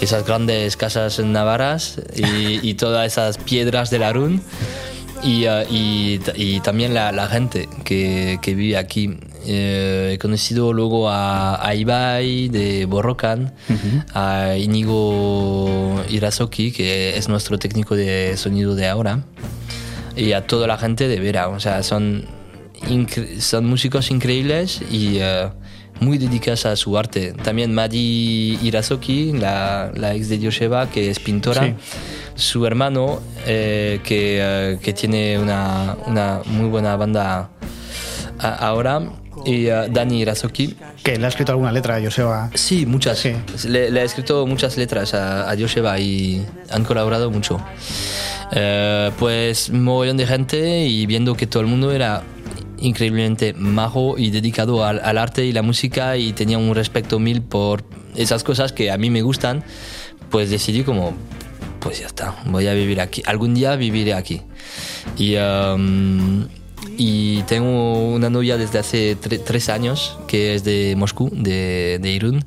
[0.00, 4.42] esas grandes casas navarras y, y todas esas piedras del Arun
[5.22, 9.16] y, eh, y, y también la, la gente que, que vive aquí.
[9.46, 13.52] Eh, he conocido luego a, a Ibai de Borrocan,
[14.14, 19.22] a Inigo Irazoki, que es nuestro técnico de sonido de ahora,
[20.16, 21.48] y a toda la gente de Vera.
[21.48, 22.26] O sea, son,
[23.38, 25.48] son músicos increíbles y eh,
[26.00, 27.32] muy dedicados a su arte.
[27.32, 31.62] También Madi Irazoki, la, la ex de Yosheba, que es pintora.
[31.62, 31.74] Sí.
[32.36, 37.50] Su hermano, eh, que, eh, que tiene una, una muy buena banda
[38.38, 39.00] ahora,
[39.44, 40.74] y eh, Dani Irazoki.
[41.02, 42.50] Que le ha escrito alguna letra a Joseba.
[42.54, 43.18] Sí, muchas.
[43.18, 43.32] Sí.
[43.68, 47.60] Le, le he escrito muchas letras a, a Yosheba y han colaborado mucho.
[48.52, 52.22] Eh, pues un mogollón de gente y viendo que todo el mundo era
[52.78, 57.40] increíblemente majo y dedicado al, al arte y la música y tenía un respeto mil
[57.40, 59.64] por esas cosas que a mí me gustan,
[60.30, 61.14] pues decidí como,
[61.80, 63.22] pues ya está, voy a vivir aquí.
[63.26, 64.42] Algún día viviré aquí.
[65.16, 66.46] Y, um,
[66.96, 72.10] y tengo una novia desde hace tre- tres años que es de Moscú, de, de
[72.10, 72.44] Irún.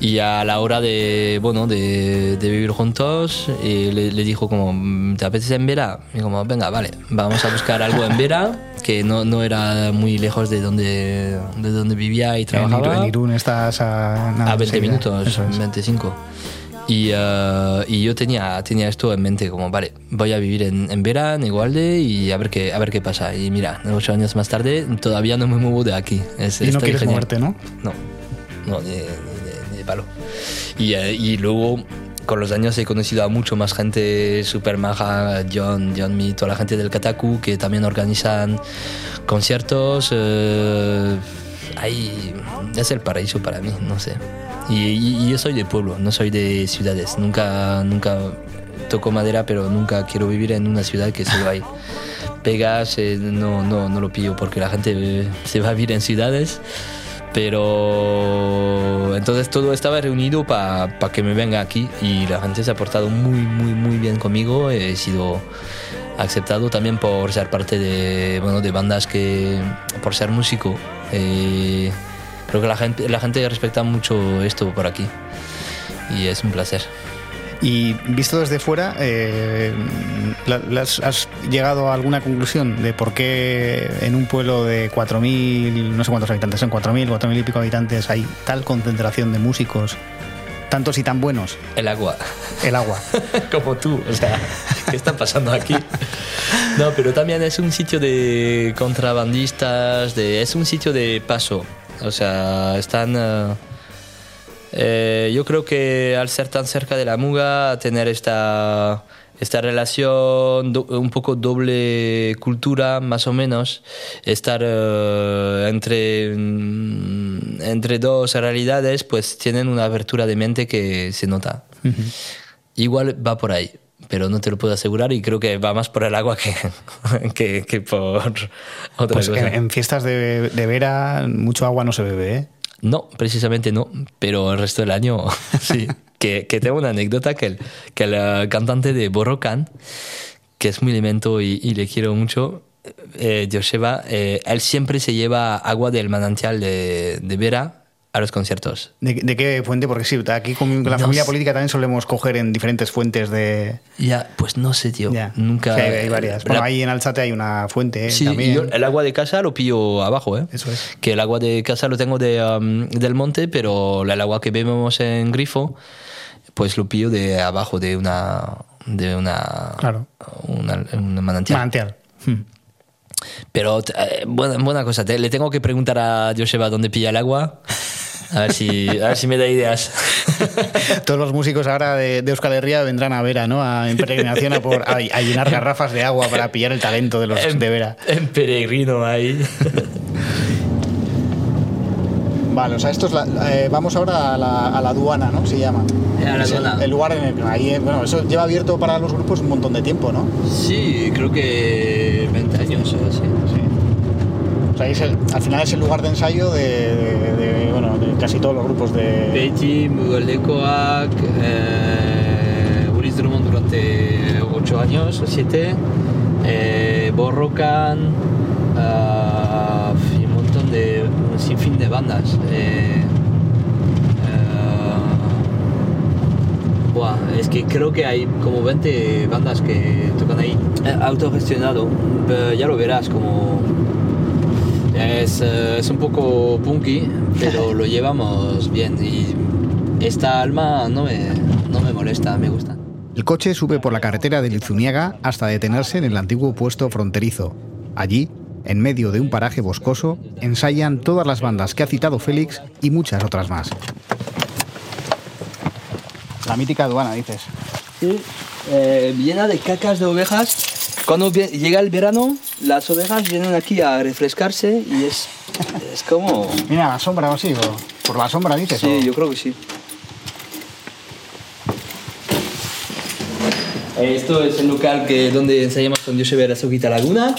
[0.00, 5.14] Y a la hora de, bueno, de, de vivir juntos, eh, le, le dijo como,
[5.16, 6.00] ¿te apetece en Vera?
[6.14, 10.18] Y como, venga, vale, vamos a buscar algo en Vera, que no, no era muy
[10.18, 12.86] lejos de donde, de donde vivía y En, trabajaba.
[12.96, 14.92] Iru- en Irún estás a, nada, A 20 enseguida.
[14.92, 15.58] minutos, es.
[15.58, 16.14] 25.
[16.88, 17.10] Y,
[17.88, 21.34] y yo tenía, tenía esto en mente, como, vale, voy a vivir en, en Vera,
[21.34, 23.34] en Igualde, y a ver, qué, a ver qué pasa.
[23.34, 26.20] Y mira, ocho años más tarde, todavía no me muevo de aquí.
[26.38, 27.16] Es- Y no quieres genial.
[27.16, 27.56] moverte, ¿no?
[27.82, 27.92] No,
[28.66, 28.96] no, ni, ni
[29.72, 30.04] ni de palo.
[30.78, 31.84] Y, y luego,
[32.24, 36.48] con los años, he conocido a mucho más gente súper maja, John, John Me, toda
[36.52, 38.60] la gente del Kataku, que también organizan
[39.26, 40.10] conciertos.
[40.12, 41.16] eh,
[41.76, 42.34] ahí
[42.76, 44.14] es el paraíso para mí, no sé.
[44.68, 47.16] Y, y- y yo soy de pueblo, no soy de ciudades.
[47.18, 48.18] Nunca, nunca
[48.90, 51.62] toco madera, pero nunca quiero vivir en una ciudad que solo hay
[52.42, 56.00] pegas, eh, no, no, no lo pillo porque la gente se va a vivir en
[56.00, 56.60] ciudades.
[57.32, 62.74] Pero entonces todo estaba reunido para que me venga aquí y la gente se ha
[62.74, 64.70] portado muy, muy, muy bien conmigo.
[64.70, 65.40] He sido
[66.18, 69.60] aceptado también por ser parte de, bueno, de bandas que,
[70.02, 70.74] por ser músico.
[71.12, 71.92] Eh,
[72.48, 75.06] creo que la gente, la gente respeta mucho esto por aquí
[76.10, 76.82] y es un placer.
[77.62, 79.72] Y visto desde fuera, eh,
[81.02, 86.10] ¿has llegado a alguna conclusión de por qué en un pueblo de 4.000, no sé
[86.10, 89.96] cuántos habitantes son, 4.000, 4.000 y pico habitantes, hay tal concentración de músicos,
[90.68, 91.56] tantos y tan buenos?
[91.76, 92.16] El agua.
[92.62, 92.98] El agua.
[93.50, 94.02] como tú.
[94.08, 94.40] O sea,
[94.90, 95.76] ¿qué está pasando aquí?
[96.78, 101.64] No, pero también es un sitio de contrabandistas, de, es un sitio de paso.
[102.02, 103.14] O sea, están...
[103.16, 103.54] eh,
[104.72, 109.04] eh, yo creo que al ser tan cerca de la Muga, tener esta,
[109.40, 113.82] esta relación, un poco doble cultura, más o menos,
[114.24, 121.26] estar eh, entre, mm, entre dos realidades, pues tienen una abertura de mente que se
[121.26, 121.64] nota.
[122.74, 123.70] Igual va por ahí,
[124.08, 126.54] pero no te lo puedo asegurar y creo que va más por el agua que,
[127.34, 128.48] que, que por otra
[129.14, 129.40] Pues cosa.
[129.48, 132.48] en, en fiestas de, de vera mucho agua no se bebe, ¿eh?
[132.82, 135.24] No, precisamente no, pero el resto del año
[135.60, 135.86] sí.
[136.18, 137.58] Que, que tengo una anécdota que el,
[137.94, 139.68] que el cantante de Borrocan,
[140.58, 142.62] que es muy elemento y, y le quiero mucho,
[143.14, 147.85] eh, Joseba, eh, él siempre se lleva agua del manantial de, de Vera
[148.16, 148.92] a los conciertos.
[149.00, 149.86] ¿De, de qué fuente?
[149.86, 151.26] Porque sí, aquí con la No familia sé.
[151.26, 153.78] política también solemos coger en diferentes fuentes de...
[153.98, 155.12] Ya, pues no sé, tío.
[155.12, 155.32] Ya.
[155.36, 155.74] Nunca.
[155.74, 156.44] Sí, hay, hay varias.
[156.44, 158.10] Bueno, La- ahí en Alzate hay una fuente ¿eh?
[158.10, 158.54] Sí, también.
[158.54, 160.46] yo el agua de casa lo pillo abajo, ¿eh?
[160.50, 160.96] Eso es.
[161.00, 164.50] Que el agua de casa lo tengo de, um, del monte, pero el agua que
[164.50, 165.76] bebemos en grifo,
[166.54, 168.44] pues lo pillo de abajo de una.
[168.86, 169.74] de una.
[169.76, 170.06] Claro.
[170.44, 171.58] Una, una manantial.
[171.58, 171.96] Manantial.
[172.24, 172.44] Hmm.
[173.52, 177.16] pero eh, buena, buena cosa, te- le tengo que preguntar a Joseba dónde pilla el
[177.16, 177.60] agua.
[178.34, 179.90] A ver si, a ver si me da ideas.
[181.04, 183.62] Todos los músicos ahora de, de Euskal Herria vendrán a Vera, ¿no?
[183.62, 187.20] A, en peregrinación a, por, a, a llenar garrafas de agua para pillar el talento
[187.20, 187.96] de los en, de Vera.
[188.08, 189.40] en peregrino ahí.
[192.54, 195.46] Vale, o sea, esto es la, eh, vamos ahora a la, a la aduana, ¿no?
[195.46, 195.84] Se llama.
[196.20, 196.78] A la el- aduana.
[196.84, 199.74] El, lugar en el ahí, eh, bueno, eso lleva abierto para los grupos un montón
[199.74, 200.26] de tiempo, ¿no?
[200.50, 203.18] Sí, creo que 20 años o así.
[203.18, 203.60] Sí.
[204.76, 207.96] O sea, es el- al final es el lugar de ensayo de, de- de, bueno,
[207.98, 209.30] de casi todos los grupos de.
[209.32, 211.08] Beiti, Mugaldekoak,
[211.42, 215.74] eh, Ulis Drummond durante 8 años o 7,
[216.44, 218.00] eh, Borrocan,
[218.76, 221.04] ah, y un montón de.
[221.32, 222.38] un sinfín de bandas.
[222.52, 223.00] Eh,
[224.26, 224.92] eh,
[226.92, 230.54] buah, es que creo que hay como 20 bandas que tocan ahí.
[230.84, 231.88] Eh, autogestionado,
[232.58, 233.56] ya lo verás como.
[234.96, 239.34] Es, eh, es un poco punky, pero lo llevamos bien y
[240.04, 241.30] esta alma no me,
[241.70, 242.76] no me molesta, me gusta.
[243.14, 247.54] El coche sube por la carretera de Lizuniaga hasta detenerse en el antiguo puesto fronterizo.
[247.94, 248.28] Allí,
[248.64, 252.90] en medio de un paraje boscoso, ensayan todas las bandas que ha citado Félix y
[252.90, 253.70] muchas otras más.
[256.46, 257.42] La mítica aduana, dices.
[258.00, 258.20] Sí,
[258.70, 260.75] eh, llena de cacas de ovejas.
[261.06, 265.28] Cuando llega el verano, las ovejas vienen aquí a refrescarse y es,
[265.94, 266.50] es como...
[266.68, 268.80] Mira, la sombra o así, o por la sombra dices.
[268.80, 269.54] Sí, o- yo creo que sí.
[274.00, 277.34] Esto es el local que, donde ensayamos con Josep Razoquita Laguna,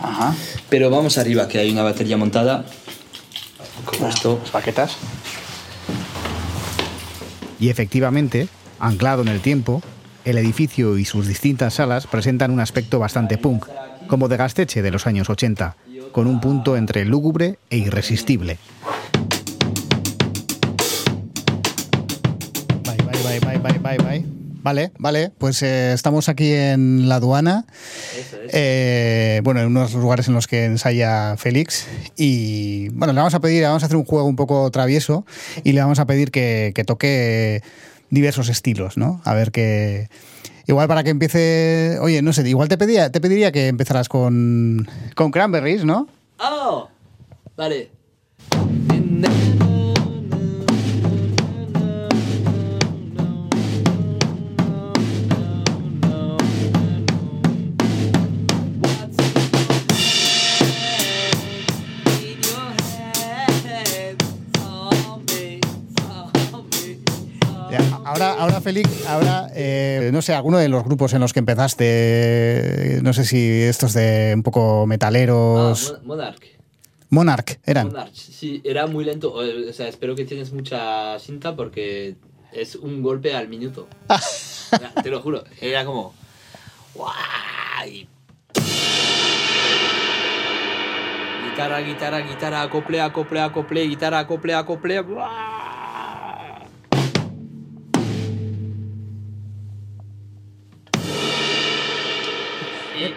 [0.00, 0.34] Ajá.
[0.70, 2.64] pero vamos arriba, que hay una batería montada.
[3.84, 4.38] Con esto.
[4.42, 4.96] Las baquetas.
[7.60, 9.82] Y efectivamente, anclado en el tiempo,
[10.24, 13.66] el edificio y sus distintas salas presentan un aspecto bastante punk,
[14.06, 15.76] como de Gasteche de los años 80,
[16.12, 18.58] con un punto entre lúgubre e irresistible.
[22.84, 24.38] Bye, bye, bye, bye, bye, bye, bye.
[24.60, 27.64] Vale, vale, pues eh, estamos aquí en la aduana,
[28.52, 33.40] eh, bueno, en unos lugares en los que ensaya Félix y bueno, le vamos a
[33.40, 35.24] pedir, vamos a hacer un juego un poco travieso
[35.64, 37.62] y le vamos a pedir que, que toque
[38.10, 39.20] diversos estilos, ¿no?
[39.24, 40.08] A ver qué...
[40.66, 44.86] Igual para que empiece, oye, no sé, igual te pedía, te pediría que empezaras con,
[45.14, 46.08] con Cranberries, ¿no?
[46.38, 46.88] ¡Oh!
[47.56, 47.90] Vale.
[68.20, 73.00] Ahora, ahora Félix, ahora, eh, no sé, alguno de los grupos en los que empezaste,
[73.02, 76.44] no sé si estos de un poco metaleros, Ah, Mon- Monarch.
[77.10, 77.88] Monarch, eran.
[77.88, 79.32] Monarch, sí, era muy lento.
[79.32, 82.16] O sea, espero que tienes mucha cinta porque
[82.52, 83.88] es un golpe al minuto.
[85.02, 85.44] Te lo juro.
[85.60, 86.12] Era como.
[86.94, 88.08] ¡guay!
[91.50, 95.00] Guitarra, guitarra, guitarra, acople, acople, acople, guitarra, acople, acople.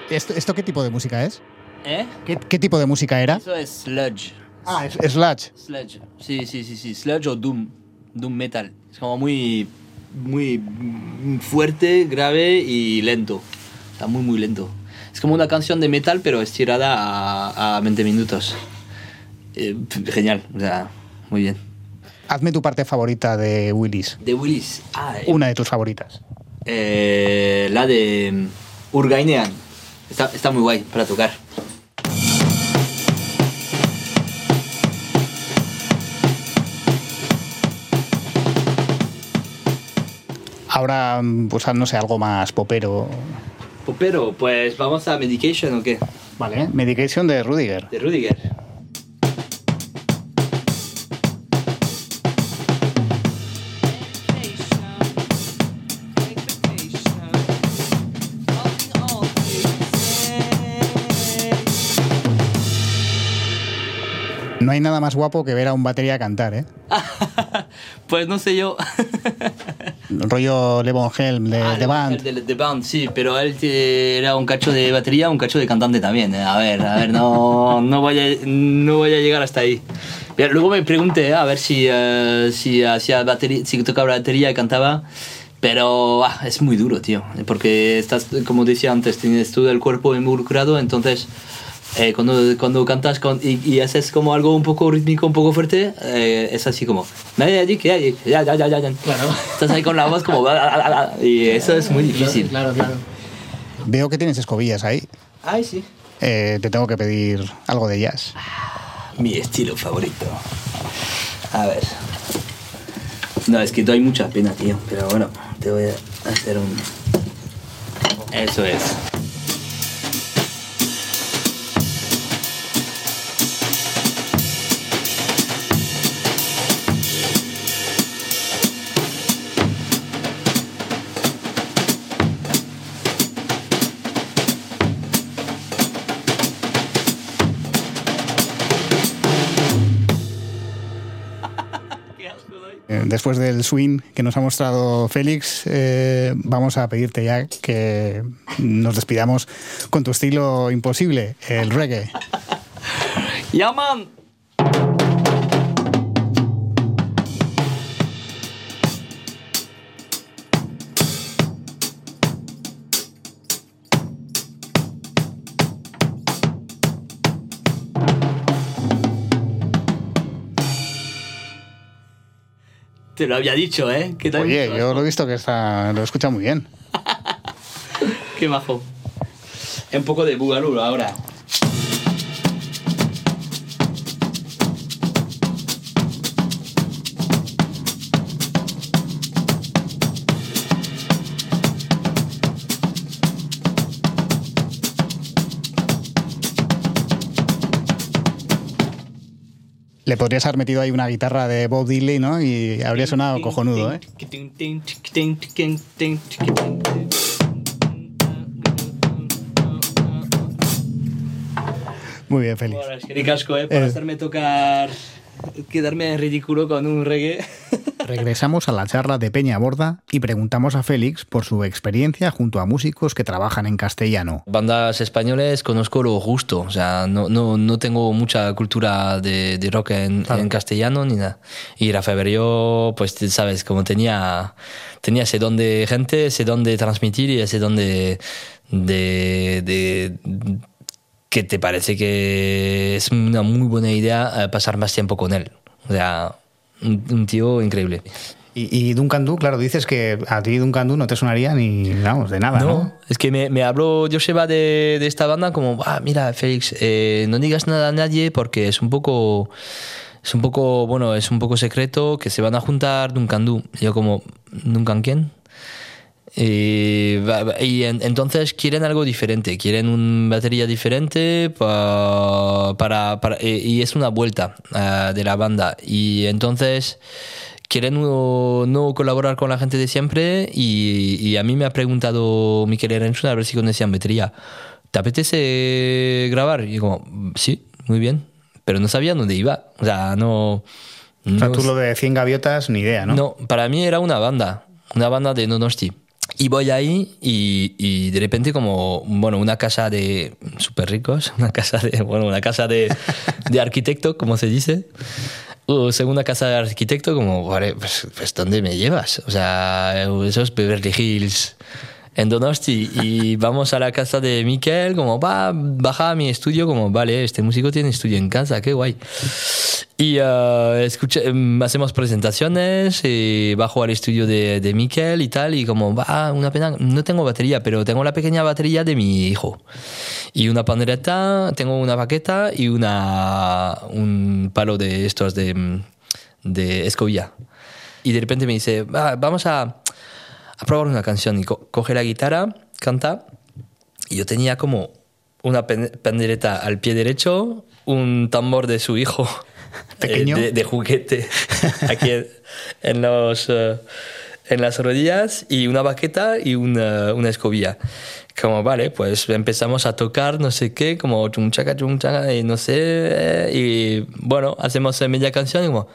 [0.10, 1.42] ¿Esto, esto qué tipo de música es?
[1.86, 2.06] ¿Eh?
[2.26, 3.38] ¿Qué, qué tipo de música era?
[3.38, 4.34] Eso es sludge.
[4.66, 5.52] Ah, es Sludge.
[5.56, 6.00] Sludge.
[6.20, 6.94] Sí, sí, sí, sí.
[6.94, 7.68] Sludge o Doom.
[8.14, 8.72] Doom metal.
[8.92, 9.68] Es como muy.
[10.14, 10.62] Muy
[11.40, 13.42] fuerte, grave y lento.
[13.98, 14.70] Sea, muy, muy lento.
[15.14, 18.54] Es como una canción de metal, pero estirada a, a 20 minutos.
[19.56, 19.76] Eh,
[20.12, 20.44] genial.
[20.56, 20.90] O sea,
[21.30, 21.58] muy bien.
[22.28, 24.18] Hazme tu parte favorita de Willis.
[24.24, 24.82] De Willis.
[24.94, 26.22] Ah, eh, Una de tus favoritas.
[26.66, 28.48] eh, la de
[28.92, 29.52] Urgainean.
[30.12, 31.32] Está, está muy guay para tocar.
[40.68, 43.08] Ahora, pues no sé, algo más popero.
[43.98, 45.98] Pero, pues vamos a Medication o qué?
[46.38, 46.68] Vale.
[46.74, 47.90] Medication de Rudiger.
[47.90, 48.38] De Rudiger.
[64.72, 66.64] No hay nada más guapo que ver a un batería cantar, ¿eh?
[68.08, 68.78] pues no sé yo.
[70.10, 72.26] Rollo Levon Helm de, Ah, de Band.
[72.26, 75.68] el De, de Band, sí, pero él era un cacho de batería, un cacho de
[75.68, 76.34] cantante también.
[76.34, 76.42] eh.
[76.42, 79.82] A ver, a ver, no, no, voy, a, no voy a llegar hasta ahí.
[80.38, 84.50] Pero luego me pregunté eh, a ver si, eh, si hacía batería, si tocaba batería
[84.52, 85.04] y cantaba.
[85.60, 87.24] Pero ah, es muy duro, tío.
[87.46, 91.28] Porque estás, como decía antes, tienes todo el cuerpo involucrado, entonces
[91.98, 95.52] eh, cuando, cuando cantas con, y, y haces como algo un poco rítmico, un poco
[95.52, 97.06] fuerte, eh, es así como...
[99.06, 99.26] Ya.
[99.54, 100.48] Estás ahí con la voz como...
[101.22, 102.48] Y eso es muy difícil.
[102.48, 102.94] Claro, claro.
[103.86, 105.04] Veo que tienes escobillas ahí.
[105.44, 105.84] Ay, sí.
[106.22, 108.34] Eh, te tengo que pedir algo de jazz.
[109.18, 110.26] Mi estilo favorito.
[111.52, 111.84] A ver.
[113.48, 114.78] No, es que doy mucha pena, tío.
[114.90, 115.30] Pero bueno,
[115.60, 116.78] te voy a hacer un...
[118.32, 119.11] Eso es.
[143.12, 148.24] Después del swing que nos ha mostrado Félix, eh, vamos a pedirte ya que
[148.58, 149.50] nos despidamos
[149.90, 152.10] con tu estilo imposible, el reggae.
[153.52, 153.74] ¡Ya,
[173.22, 174.16] Te lo había dicho, ¿eh?
[174.18, 174.42] ¿Qué tal?
[174.42, 176.66] Oye, yo lo he visto que está, lo escucha muy bien.
[178.40, 178.82] Qué majo.
[179.94, 181.14] Un poco de bugalú ahora.
[200.12, 202.42] Le podrías haber metido ahí una guitarra de Bob Dylan, ¿no?
[202.42, 204.02] Y habría sonado cojonudo, ¿eh?
[212.30, 212.80] Muy bien, Félix.
[212.82, 213.68] Bueno, es que ni casco, ¿eh?
[213.68, 213.86] Por Eh.
[213.86, 214.90] hacerme tocar...
[215.70, 217.40] Quedarme en ridículo con un reggae.
[218.08, 222.60] Regresamos a la charla de Peña Borda y preguntamos a Félix por su experiencia junto
[222.60, 224.44] a músicos que trabajan en castellano.
[224.48, 229.70] Bandas españoles conozco lo justo, o sea, no, no, no tengo mucha cultura de, de
[229.72, 231.40] rock en, en castellano ni nada.
[231.78, 234.56] Y Rafa Berrio, pues sabes, como tenía,
[235.02, 238.20] tenía ese don de gente, ese don de transmitir y ese don de,
[238.70, 240.58] de, de-
[241.30, 245.52] que te parece que es una muy buena idea eh, pasar más tiempo con él.
[245.88, 246.36] O sea,
[246.82, 248.02] un, tío increíble.
[248.54, 251.94] Y, y Duncan Du, claro, dices que a ti Duncan Du no te sonaría ni,
[252.02, 252.66] vamos, de nada, ¿no?
[252.66, 256.76] No, es que me, me habló Joseba de, de esta banda como, ah, mira, Félix,
[256.82, 259.50] eh, no digas nada a nadie porque es un poco...
[260.24, 263.64] es un poco, bueno, es un poco secreto que se van a juntar Duncan Du.
[263.80, 264.22] Yo como,
[264.52, 265.32] ¿Duncan quién?
[266.36, 273.38] Y, va- y en- entonces quieren algo diferente, quieren una batería diferente pa- para, para-
[273.42, 275.76] y y es una vuelta ah, de la banda.
[275.86, 277.00] Y entonces
[277.68, 281.72] quieren no, no colaborar con la gente de siempre y, y a mí me ha
[281.72, 284.34] preguntado Miquel Erenchun a ver si conocían batería.
[284.92, 286.66] ¿Te apetece grabar?
[286.66, 287.04] Y como,
[287.36, 288.26] sí, muy bien,
[288.66, 289.66] pero no sabía dónde iba.
[289.80, 290.64] O sea, no...
[291.24, 293.14] O sea, no tú lo de 100 gaviotas, ni idea, ¿no?
[293.16, 294.66] no, para mí era una banda,
[294.96, 295.92] una banda de Donosti.
[296.38, 301.52] Y voy ahí y, y de repente como, bueno, una casa de súper ricos, una
[301.52, 302.94] casa de, bueno, una casa de,
[303.50, 304.88] de arquitecto, como se dice.
[305.68, 309.20] O segunda casa de arquitecto, como, vale, pues, pues ¿dónde me llevas?
[309.28, 311.56] O sea, esos Beverly Hills
[312.14, 316.68] en Donosti y vamos a la casa de Miquel, como, va, baja a mi estudio,
[316.68, 318.98] como, vale, este músico tiene estudio en casa, qué guay.
[319.98, 325.54] Y eh, escucha- em, hacemos presentaciones, y bajo al estudio de, de Miquel y tal,
[325.56, 329.28] y como, va, una pena, no tengo batería, pero tengo la pequeña batería de mi
[329.28, 329.62] hijo.
[330.34, 335.82] Y una pandereta, tengo una baqueta y una, un palo de estos de,
[336.44, 337.32] de escobilla.
[338.04, 339.81] Y de repente me dice, "Va, vamos a,
[340.62, 341.40] a probar una canción.
[341.40, 343.26] Y co- coge la guitarra, canta,
[344.10, 344.92] y yo tenía como
[345.44, 349.28] una pandereta al pie derecho, un tambor de su hijo
[350.00, 350.38] Pequeño.
[350.38, 351.28] eh, de, de juguete
[351.90, 352.28] aquí en,
[352.84, 353.78] en los, eh,
[354.50, 357.78] en las rodillas y una baqueta y una, una escobilla.
[358.40, 362.44] Como, vale, pues empezamos a tocar, no sé qué, como chum chaca, chum chaca, y
[362.44, 365.88] no sé, eh, y bueno, hacemos media canción y como,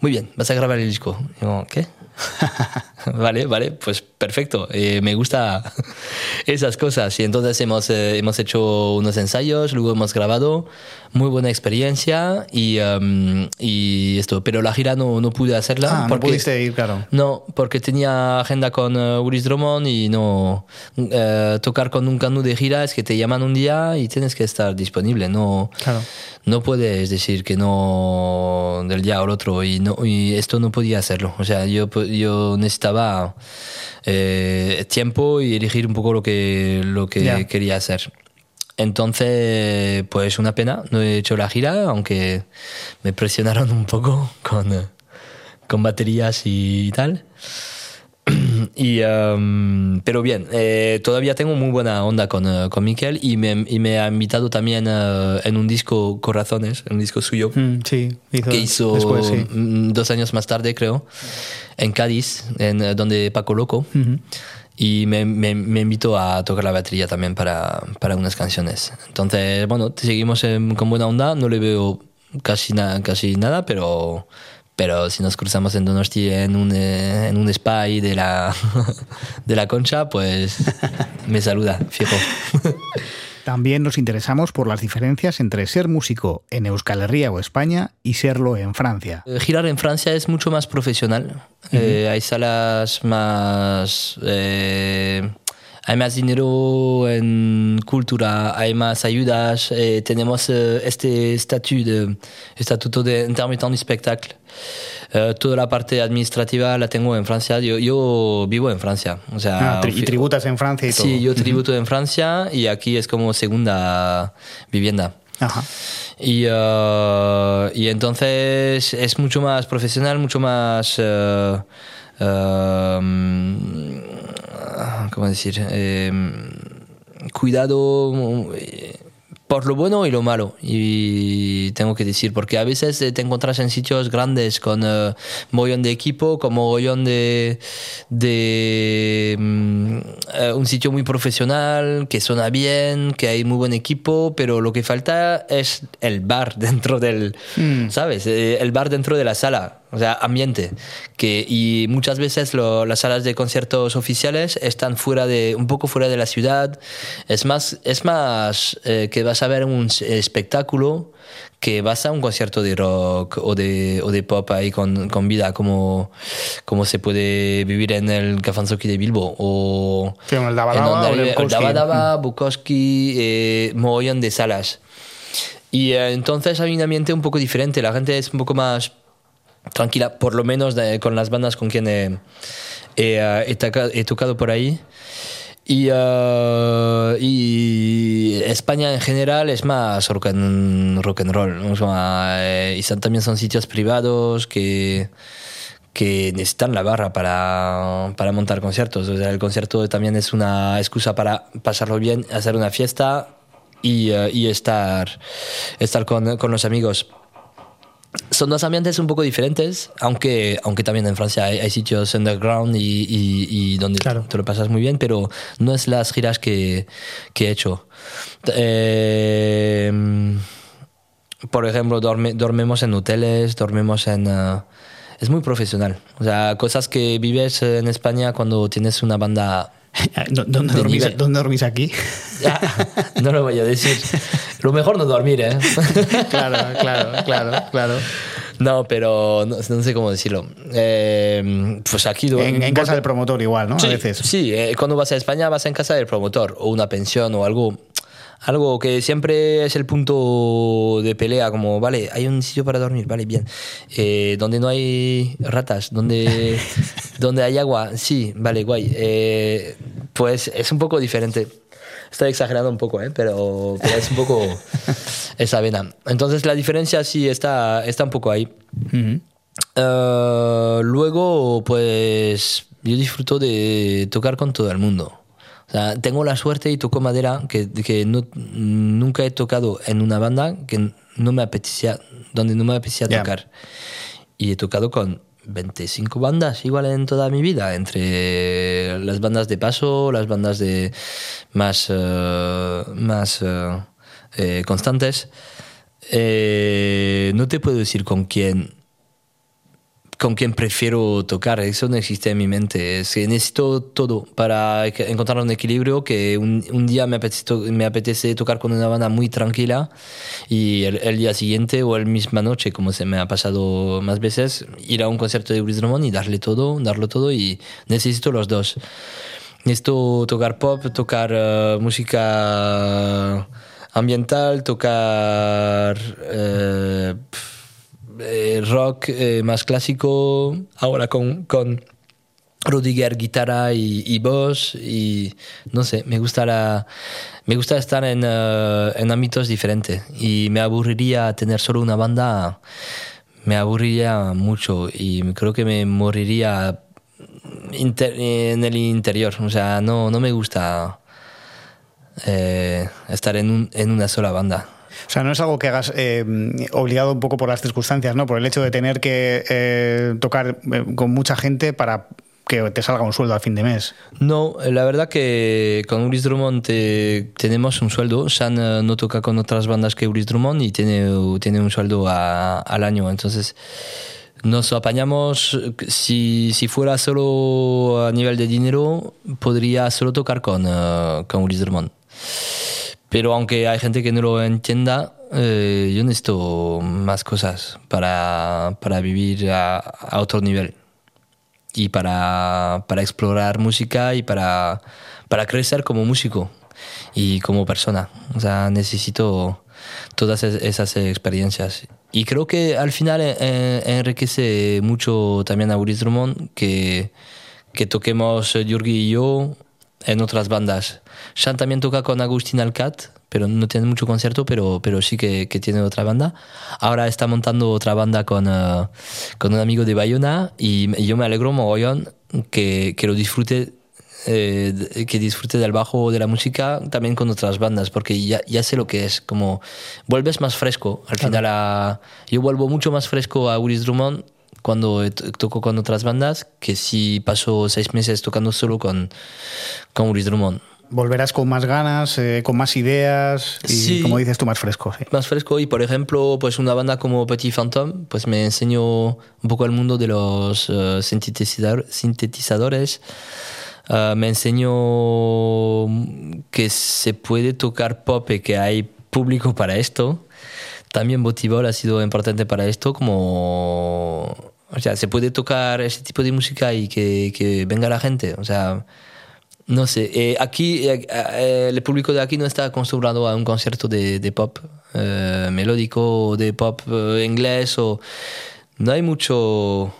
[0.00, 1.16] muy bien, vas a grabar el disco.
[1.36, 1.86] Y como, ¿qué?
[3.14, 4.68] vale, vale, pues perfecto.
[4.70, 5.72] Eh, me gusta
[6.46, 7.18] esas cosas.
[7.20, 10.66] Y entonces hemos, eh, hemos hecho unos ensayos, luego hemos grabado.
[11.12, 14.44] Muy buena experiencia y, um, y esto.
[14.44, 15.88] Pero la gira no, no pude hacerla.
[15.90, 17.06] Ah, no porque, pudiste ir, claro.
[17.10, 20.66] No, porque tenía agenda con uh, Ulis Drummond y no.
[21.62, 24.44] tocar con un canu de gira es que te llaman un día y tienes que
[24.44, 25.28] estar disponible.
[25.28, 26.00] No, Claro.
[26.46, 30.98] No puedes decir que no del día al otro y, no, y esto no podía
[31.00, 31.34] hacerlo.
[31.38, 33.34] O sea, yo, po- yo necesitaba
[34.04, 38.12] eh, tiempo y elegir un poco lo que, lo que quería hacer.
[38.78, 42.42] Entonces, pues una pena, no he hecho la gira, aunque
[43.02, 44.88] me presionaron un poco con,
[45.66, 47.24] con baterías y tal.
[48.74, 53.36] Y, um, pero bien, eh, todavía tengo muy buena onda con, eh, con Miquel y
[53.36, 57.78] me, y me ha invitado también eh, en un disco Corazones, un disco suyo Mm,
[57.84, 59.36] sí, hizo, que hizo después, sí.
[59.48, 61.06] mm, dos años más tarde, creo,
[61.76, 63.86] en Cádiz, en donde Paco Loco.
[64.76, 68.92] Y me, me, me invitó a tocar la batería también para, para unas canciones.
[69.06, 71.34] Entonces, bueno, seguimos en- con buena onda.
[71.34, 72.00] No le veo
[72.42, 74.28] casi, na- casi nada, pero,
[74.76, 78.54] pero si nos cruzamos en Donosti en un, eh, en un spa ahí de la,
[79.46, 80.58] de la concha, pues
[81.26, 82.14] me saluda, fijo.
[83.46, 88.14] También nos interesamos por las diferencias entre ser músico en Euskal Herria o España y
[88.14, 89.22] serlo en Francia.
[89.24, 91.42] Eh, Girar en Francia es mucho más profesional.
[91.70, 94.18] Eh, hay salas más...
[94.22, 95.30] eh,
[95.88, 99.70] hay más dinero en cultura, hay más ayudas.
[99.70, 102.16] eh, tenemos eh, este estatu de,
[102.56, 104.34] estatuto de intermitente de espectáculo.
[105.12, 107.60] Eh, toda la parte administrativa la tengo en Francia.
[107.60, 109.18] Yo, yo vivo en Francia.
[109.32, 111.06] O sea, Ah, tri- y tributas en Francia y todo.
[111.06, 114.34] Sí, yo tributo en Francia y aquí es como segunda
[114.72, 115.14] vivienda.
[115.38, 115.62] Ajá.
[116.18, 120.94] Y, eh, y entonces es mucho más profesional, mucho más...
[120.98, 121.58] eh,
[122.20, 123.00] eh,
[125.12, 125.66] ¿Cómo decir?
[125.70, 126.12] Eh,
[127.32, 128.98] cuidado eh,
[129.48, 130.56] por lo bueno y lo malo.
[130.60, 135.14] Y tengo que decir, porque a veces eh, te encuentras en sitios grandes con eh,
[135.52, 137.60] mogollón de equipo, con mogollón de,
[138.10, 139.98] de mm,
[140.34, 144.72] eh, un sitio muy profesional, que suena bien, que hay muy buen equipo, pero lo
[144.72, 147.36] que falta es el bar dentro del,
[147.88, 148.26] ¿sabes?
[148.26, 149.80] Eh, el bar dentro de la sala.
[149.96, 150.72] O sea, ambiente.
[151.16, 155.86] Que, y muchas veces lo- las salas de conciertos oficiales están fuera de, un poco
[155.86, 156.78] fuera de la ciudad.
[157.28, 161.12] Es más, es más eh, que vas a ver un espectáculo
[161.60, 165.26] que vas a un concierto de rock o de, o de pop ahí con, con
[165.28, 166.10] vida, como,
[166.66, 169.34] como se puede vivir en el Cafanzoki de Bilbo.
[169.38, 171.34] O Sí, en el Daba en el hay- el
[172.20, 173.14] Bukowski.
[173.18, 174.80] Eh, mogollón de salas.
[175.70, 178.92] Y eh, entonces hay un ambiente un poco diferente, la gente es un poco más
[179.72, 182.18] tranquila, por lo menos con las bandas con quien he,
[182.96, 184.80] he, he toca- he tocado por ahí.
[185.68, 191.74] Y, eh, y España en general es más rock and, rock and roll.
[192.38, 195.08] eh, y son- también son sitios privados que,
[195.92, 199.08] que necesitan la barra para, para montar conciertos.
[199.08, 203.30] O sea, el concierto también es una excusa para pasarlo bien, hacer una fiesta
[203.82, 205.18] y, eh, y estar,
[205.80, 207.08] estar con, con los amigos.
[208.30, 212.74] Son dos ambientes un poco diferentes, aunque, aunque también en Francia hay, hay sitios underground
[212.76, 214.24] y, y- y donde Claro.
[214.28, 216.86] te lo pasas muy bien, pero no es las giras que,
[217.34, 217.86] que he hecho.
[218.54, 219.92] Eh,
[221.50, 224.26] por ejemplo, dorme- dormimos en hoteles, dormimos en...
[224.26, 224.60] eh,
[225.20, 225.98] es muy profesional.
[226.18, 229.72] O sea, cosas que vives en España cuando tienes una banda...
[230.30, 231.92] ¿Dó- ¿Dónde, De dormís, dónde dormís aquí?
[232.44, 232.60] Ah,
[233.22, 233.96] no lo voy a decir.
[234.60, 235.56] Lo mejor no dormir, ¿eh?
[236.30, 237.94] claro, claro, claro, claro.
[238.58, 240.46] No, pero no, no sé cómo decirlo.
[240.74, 242.28] Eh, pues aquí...
[242.28, 243.78] En, en casa del promotor igual, ¿no?
[243.80, 244.18] Sí, a veces.
[244.18, 247.44] sí, eh, cuando vas a España vas en casa del promotor o una pensión o
[247.46, 247.78] algo.
[248.46, 253.04] Algo que siempre es el punto de pelea, como, vale, hay un sitio para dormir,
[253.06, 253.44] vale, bien.
[253.96, 256.56] Eh, donde no hay ratas, donde,
[257.18, 258.92] donde hay agua, sí, vale, guay.
[258.94, 259.76] Eh,
[260.12, 261.48] pues es un poco diferente.
[262.08, 263.10] Estoy exagerando un poco, ¿eh?
[263.10, 264.40] pero, pero es un poco
[265.38, 265.92] esa vena.
[266.06, 268.48] Entonces la diferencia sí está, está un poco ahí.
[269.74, 275.25] Eh, luego, pues yo disfruto de tocar con todo el mundo.
[275.68, 280.00] O sea, tengo la suerte y toco madera que, que no, nunca he tocado en
[280.00, 281.98] una banda que no me apetecía,
[282.32, 283.50] donde no me apetecía tocar.
[284.38, 289.58] Y he tocado con 25 bandas igual en toda mi vida, entre las bandas de
[289.58, 290.92] paso, las bandas de
[291.52, 293.80] más, eh, más eh,
[294.36, 295.28] eh, constantes.
[296.10, 298.75] Eh, no te puedo decir con quién
[300.18, 303.00] con quién prefiero tocar, eso no existe en mi mente.
[303.00, 307.84] Es que necesito todo para encontrar un equilibrio que un, un día me apetece, me
[307.84, 309.90] apetece tocar con una banda muy tranquila
[310.48, 314.20] y el, el día siguiente o el misma noche, como se me ha pasado más
[314.20, 318.32] veces, ir a un concierto de Bruce Drummond y darle todo, darlo todo y necesito
[318.32, 318.76] los dos.
[319.64, 323.48] Necesito tocar pop, tocar eh, música
[323.92, 327.55] ambiental, tocar eh, pf,
[328.20, 331.84] eh, rock eh, más clásico, ahora con, con
[332.64, 335.34] Rudiger guitarra y, voz y
[335.72, 336.86] no sé, me gusta la,
[337.44, 342.60] me gusta estar en, eh, en ámbitos diferentes y me aburriría tener solo una banda,
[343.44, 346.80] me aburriría mucho y creo que me moriría
[347.72, 350.98] en el interior, o sea, no, no me gusta
[353.08, 354.68] estar en, un- en una sola banda.
[355.06, 356.24] O sea, no es algo que hagas eh,
[356.72, 358.26] obligado un poco por las circunstancias, ¿no?
[358.26, 362.08] Por el hecho de tener que eh, tocar eh, con mucha gente para
[362.48, 363.94] que te salga un sueldo al fin de mes.
[364.20, 368.28] No, la verdad que con Ulis Drummond eh, tenemos un sueldo.
[368.28, 371.08] Sean eh, no toca con otras bandas que Ulis Drummond y tiene,
[371.40, 373.10] tiene un sueldo a- al año.
[373.10, 373.56] Entonces
[374.44, 375.58] nos apañamos.
[375.88, 380.62] Si, si fuera solo a nivel de dinero, podría solo tocar con,
[381.26, 381.90] con Ulis Drummond.
[383.08, 389.00] Pero aunque hay gente que no lo entienda, eh, yo necesito más cosas para, para
[389.00, 390.74] vivir a, a otro nivel
[391.74, 394.80] y para, para explorar música y para,
[395.28, 396.50] para crecer como músico
[397.14, 398.08] y como persona.
[398.34, 399.62] O sea, necesito
[400.14, 401.86] todas es- esas experiencias.
[402.12, 407.12] Y creo que al final eh, eh, enriquece mucho también a Ulis Drummond que,
[407.72, 409.54] que toquemos eh, Yurgi y yo
[410.04, 411.00] en otras bandas.
[411.34, 415.48] Sean también toca con Agustín Alcat, pero no tiene mucho concierto, pero, pero sí que,
[415.48, 416.34] que tiene otra banda.
[416.80, 418.86] Ahora está montando otra banda con, eh,
[419.38, 422.08] con un amigo de Bayona y yo me alegro mogollón
[422.50, 423.72] que, que lo disfrute.
[424.28, 428.62] eh, que disfrute del bajo de la música también con otras bandas porque ya, ya
[428.64, 429.60] sé lo que es como
[430.08, 434.24] vuelves más fresco al final a- yo vuelvo mucho más fresco a Willis Drummond
[434.66, 439.10] cuando to- toco con otras bandas que si paso seis meses tocando solo con,
[439.94, 440.58] con Willis Drummond.
[440.90, 444.02] Volverás con más ganas, eh, con más ideas y, Sí.
[444.02, 444.92] como dices tú, más fresco.
[444.98, 445.04] sí.
[445.12, 449.10] Más fresco y por ejemplo pues una banda como Petit Phantom pues me enseñó
[449.42, 453.00] un poco el mundo de los eh, sintetizador- sintetizadores.
[453.88, 455.86] Eh, me enseñó
[456.50, 460.24] que se puede tocar pop y que hay público para esto.
[460.92, 464.34] También Botibol ha sido importante para esto, como.
[464.70, 468.34] O sea, se puede tocar ese tipo de música y que, que venga la gente.
[468.38, 468.84] O sea,
[469.66, 470.10] no sé.
[470.14, 474.20] eh, aquí, eh, eh, el público de aquí no está acostumbrado a un concierto de,
[474.20, 474.58] de pop
[474.94, 476.82] eh, melódico de pop
[477.24, 477.78] inglés.
[477.78, 478.00] O,
[478.78, 479.92] no hay mucho.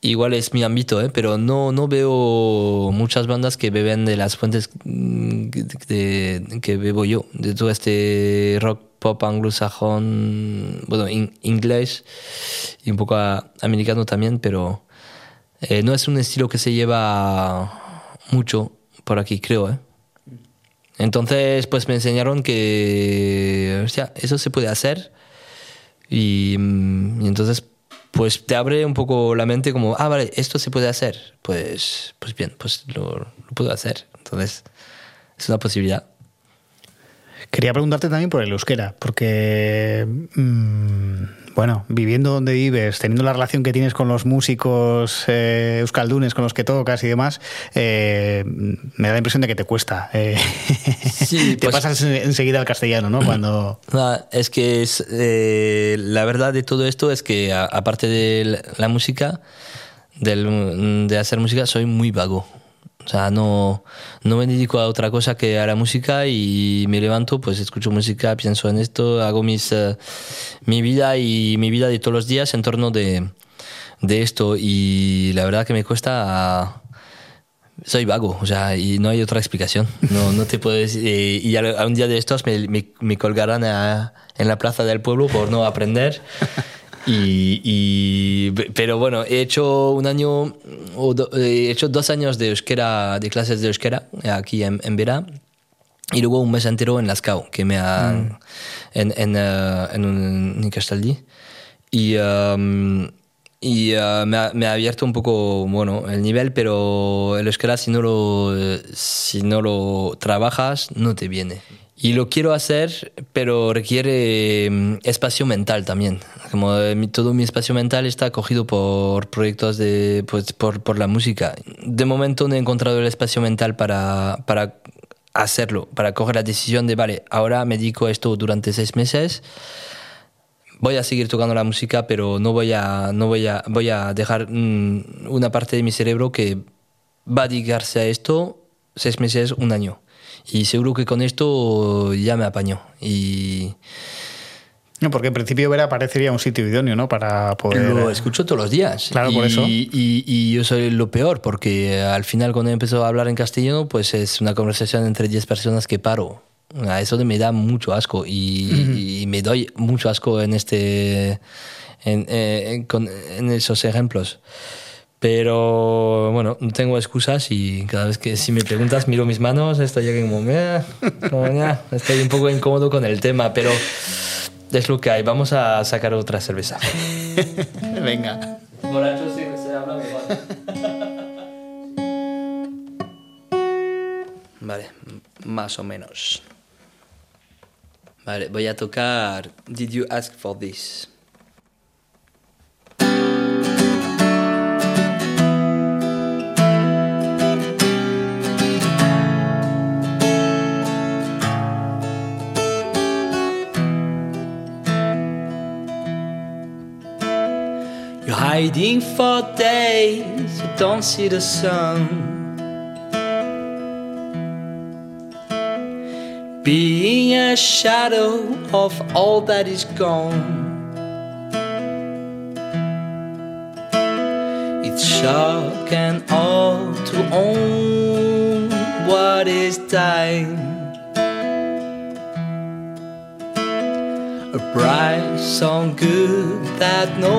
[0.00, 4.70] igual es mi ámbito, pero no, no veo muchas bandas que beben de las fuentes
[4.84, 5.50] mm,
[5.88, 12.04] de- que bebo yo, de todo este rock pop anglosajón, bueno, in- inglés
[12.84, 14.84] y un poco a- americano también, pero
[15.60, 18.72] eh, no es un estilo que se lleva mucho
[19.04, 19.70] por aquí, creo.
[19.70, 19.78] ¿eh?
[20.98, 23.86] Entonces, pues me enseñaron que,
[24.16, 25.12] eso se puede hacer.
[26.10, 27.64] Y, mm, y entonces,
[28.10, 31.36] pues te abre un poco la mente como, ah, vale, esto se puede hacer.
[31.42, 34.06] Pues, pues bien, pues lo, lo puedo hacer.
[34.18, 34.64] Entonces,
[35.38, 36.06] es una posibilidad.
[37.50, 43.62] Quería preguntarte también por el euskera, porque, mm, bueno, viviendo donde vives, teniendo la relación
[43.62, 47.40] que tienes con los músicos eh, euskaldunes con los que tocas y demás,
[47.74, 50.10] eh, me da la impresión de que te cuesta.
[50.12, 50.36] eh.
[51.10, 53.20] Sí, te pues- pasas en- enseguida al castellano, ¿no?
[53.24, 53.80] Cuando...
[54.30, 58.88] Es que es, eh, la verdad de todo esto es que aparte de la- la
[58.88, 59.40] música,
[60.20, 62.46] del- de hacer música, soy muy vago.
[63.08, 63.84] O sea, no,
[64.22, 67.90] no me dedico a otra cosa que a la música y me levanto, pues escucho
[67.90, 69.96] música, pienso en esto, hago mis, eh,
[70.66, 73.30] mi vida y mi vida de todos los días en torno de,
[74.02, 76.82] de esto y la verdad que me cuesta
[77.82, 79.88] soy vago, o sea, y no hay otra explicación.
[80.10, 80.94] No, no te puedes.
[80.96, 82.68] eh, y a, un día de estos me,
[83.00, 86.20] me, colgarán en la plaza del pueblo por no aprender.
[87.08, 90.54] Y, y- pero bueno, he hecho un año,
[90.96, 94.96] o do- he hecho dos años de euskera, de clases de euskera aquí en, en
[94.96, 95.26] Vera.
[96.12, 98.12] Y luego un mes entero en Lascaux, que me ha.
[98.94, 101.18] en, en, eh, en, un, en Castaldi.
[101.90, 103.08] Y, um,
[103.60, 107.76] y uh, me, ha, me ha abierto un poco bueno, el nivel, pero el euskera,
[107.76, 108.54] si no, lo,
[108.92, 111.60] si no lo trabajas, no te viene.
[112.00, 116.20] Y lo quiero hacer, pero requiere mm, espacio mental también.
[116.52, 121.08] Como eh, todo mi espacio mental está cogido por proyectos de, pues, por, por la
[121.08, 121.56] música.
[121.84, 124.76] De momento no he encontrado el espacio mental para, para
[125.34, 129.42] hacerlo, para coger la decisión de, vale, ahora me dedico a esto durante seis meses
[130.80, 134.14] voy a seguir tocando la música, pero no voy a, no voy a, voy a
[134.14, 136.58] dejar mm, una parte de mi cerebro que
[137.26, 138.62] va a dedicarse a esto
[138.94, 140.00] seis meses, un año.
[140.50, 142.80] Y seguro que con esto ya me apañó.
[143.00, 143.74] Y
[145.00, 147.08] No, porque en principio Vera parecería un sitio idóneo, ¿no?
[147.08, 147.90] Para poder...
[147.90, 149.08] lo escucho todos los días.
[149.12, 149.62] Claro, y, por eso.
[149.66, 153.86] Y, y yo soy lo peor, porque al final cuando empezó a hablar en castellano,
[153.88, 156.42] pues es una conversación entre 10 personas que paro.
[156.86, 161.40] A eso me da mucho asco y, y me doy mucho asco en este
[162.04, 164.38] en, eh, en- con- en esos ejemplos.
[165.20, 169.80] Pero bueno, no tengo excusas y cada vez que si me preguntas miro mis manos,
[169.80, 170.80] estoy aquí como, "Meh",
[171.28, 173.70] como, "Ya", estoy un poco incómodo con el tema, pero
[174.72, 175.22] es lo que hay.
[175.22, 176.78] Vamos a sacar otra cerveza.
[178.02, 178.58] Venga.
[179.34, 180.02] Sí se habla.
[184.60, 184.90] Vale,
[185.44, 186.42] más o menos.
[188.24, 191.08] Vale, voy a tocar Did You Ask for This?
[208.28, 212.26] You're hiding for days, you don't see the sun.
[216.62, 220.44] Being a shadow of all that is gone.
[224.84, 228.68] It's shock and awe to own
[229.08, 230.77] what is dying.
[234.58, 237.38] A bright song good that no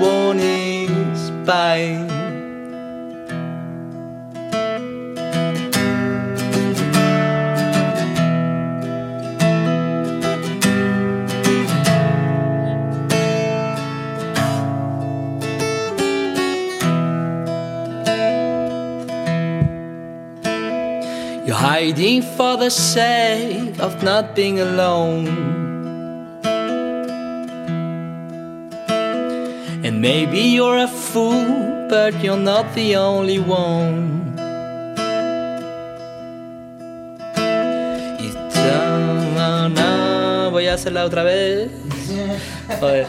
[0.00, 2.08] one is buying.
[21.46, 25.67] You're hiding for the sake of not being alone.
[30.00, 34.34] Maybe you're a fool, but you're not the only one.
[38.18, 38.32] Y
[39.74, 41.70] na- voy a hacerla otra vez.
[42.80, 43.06] Joder.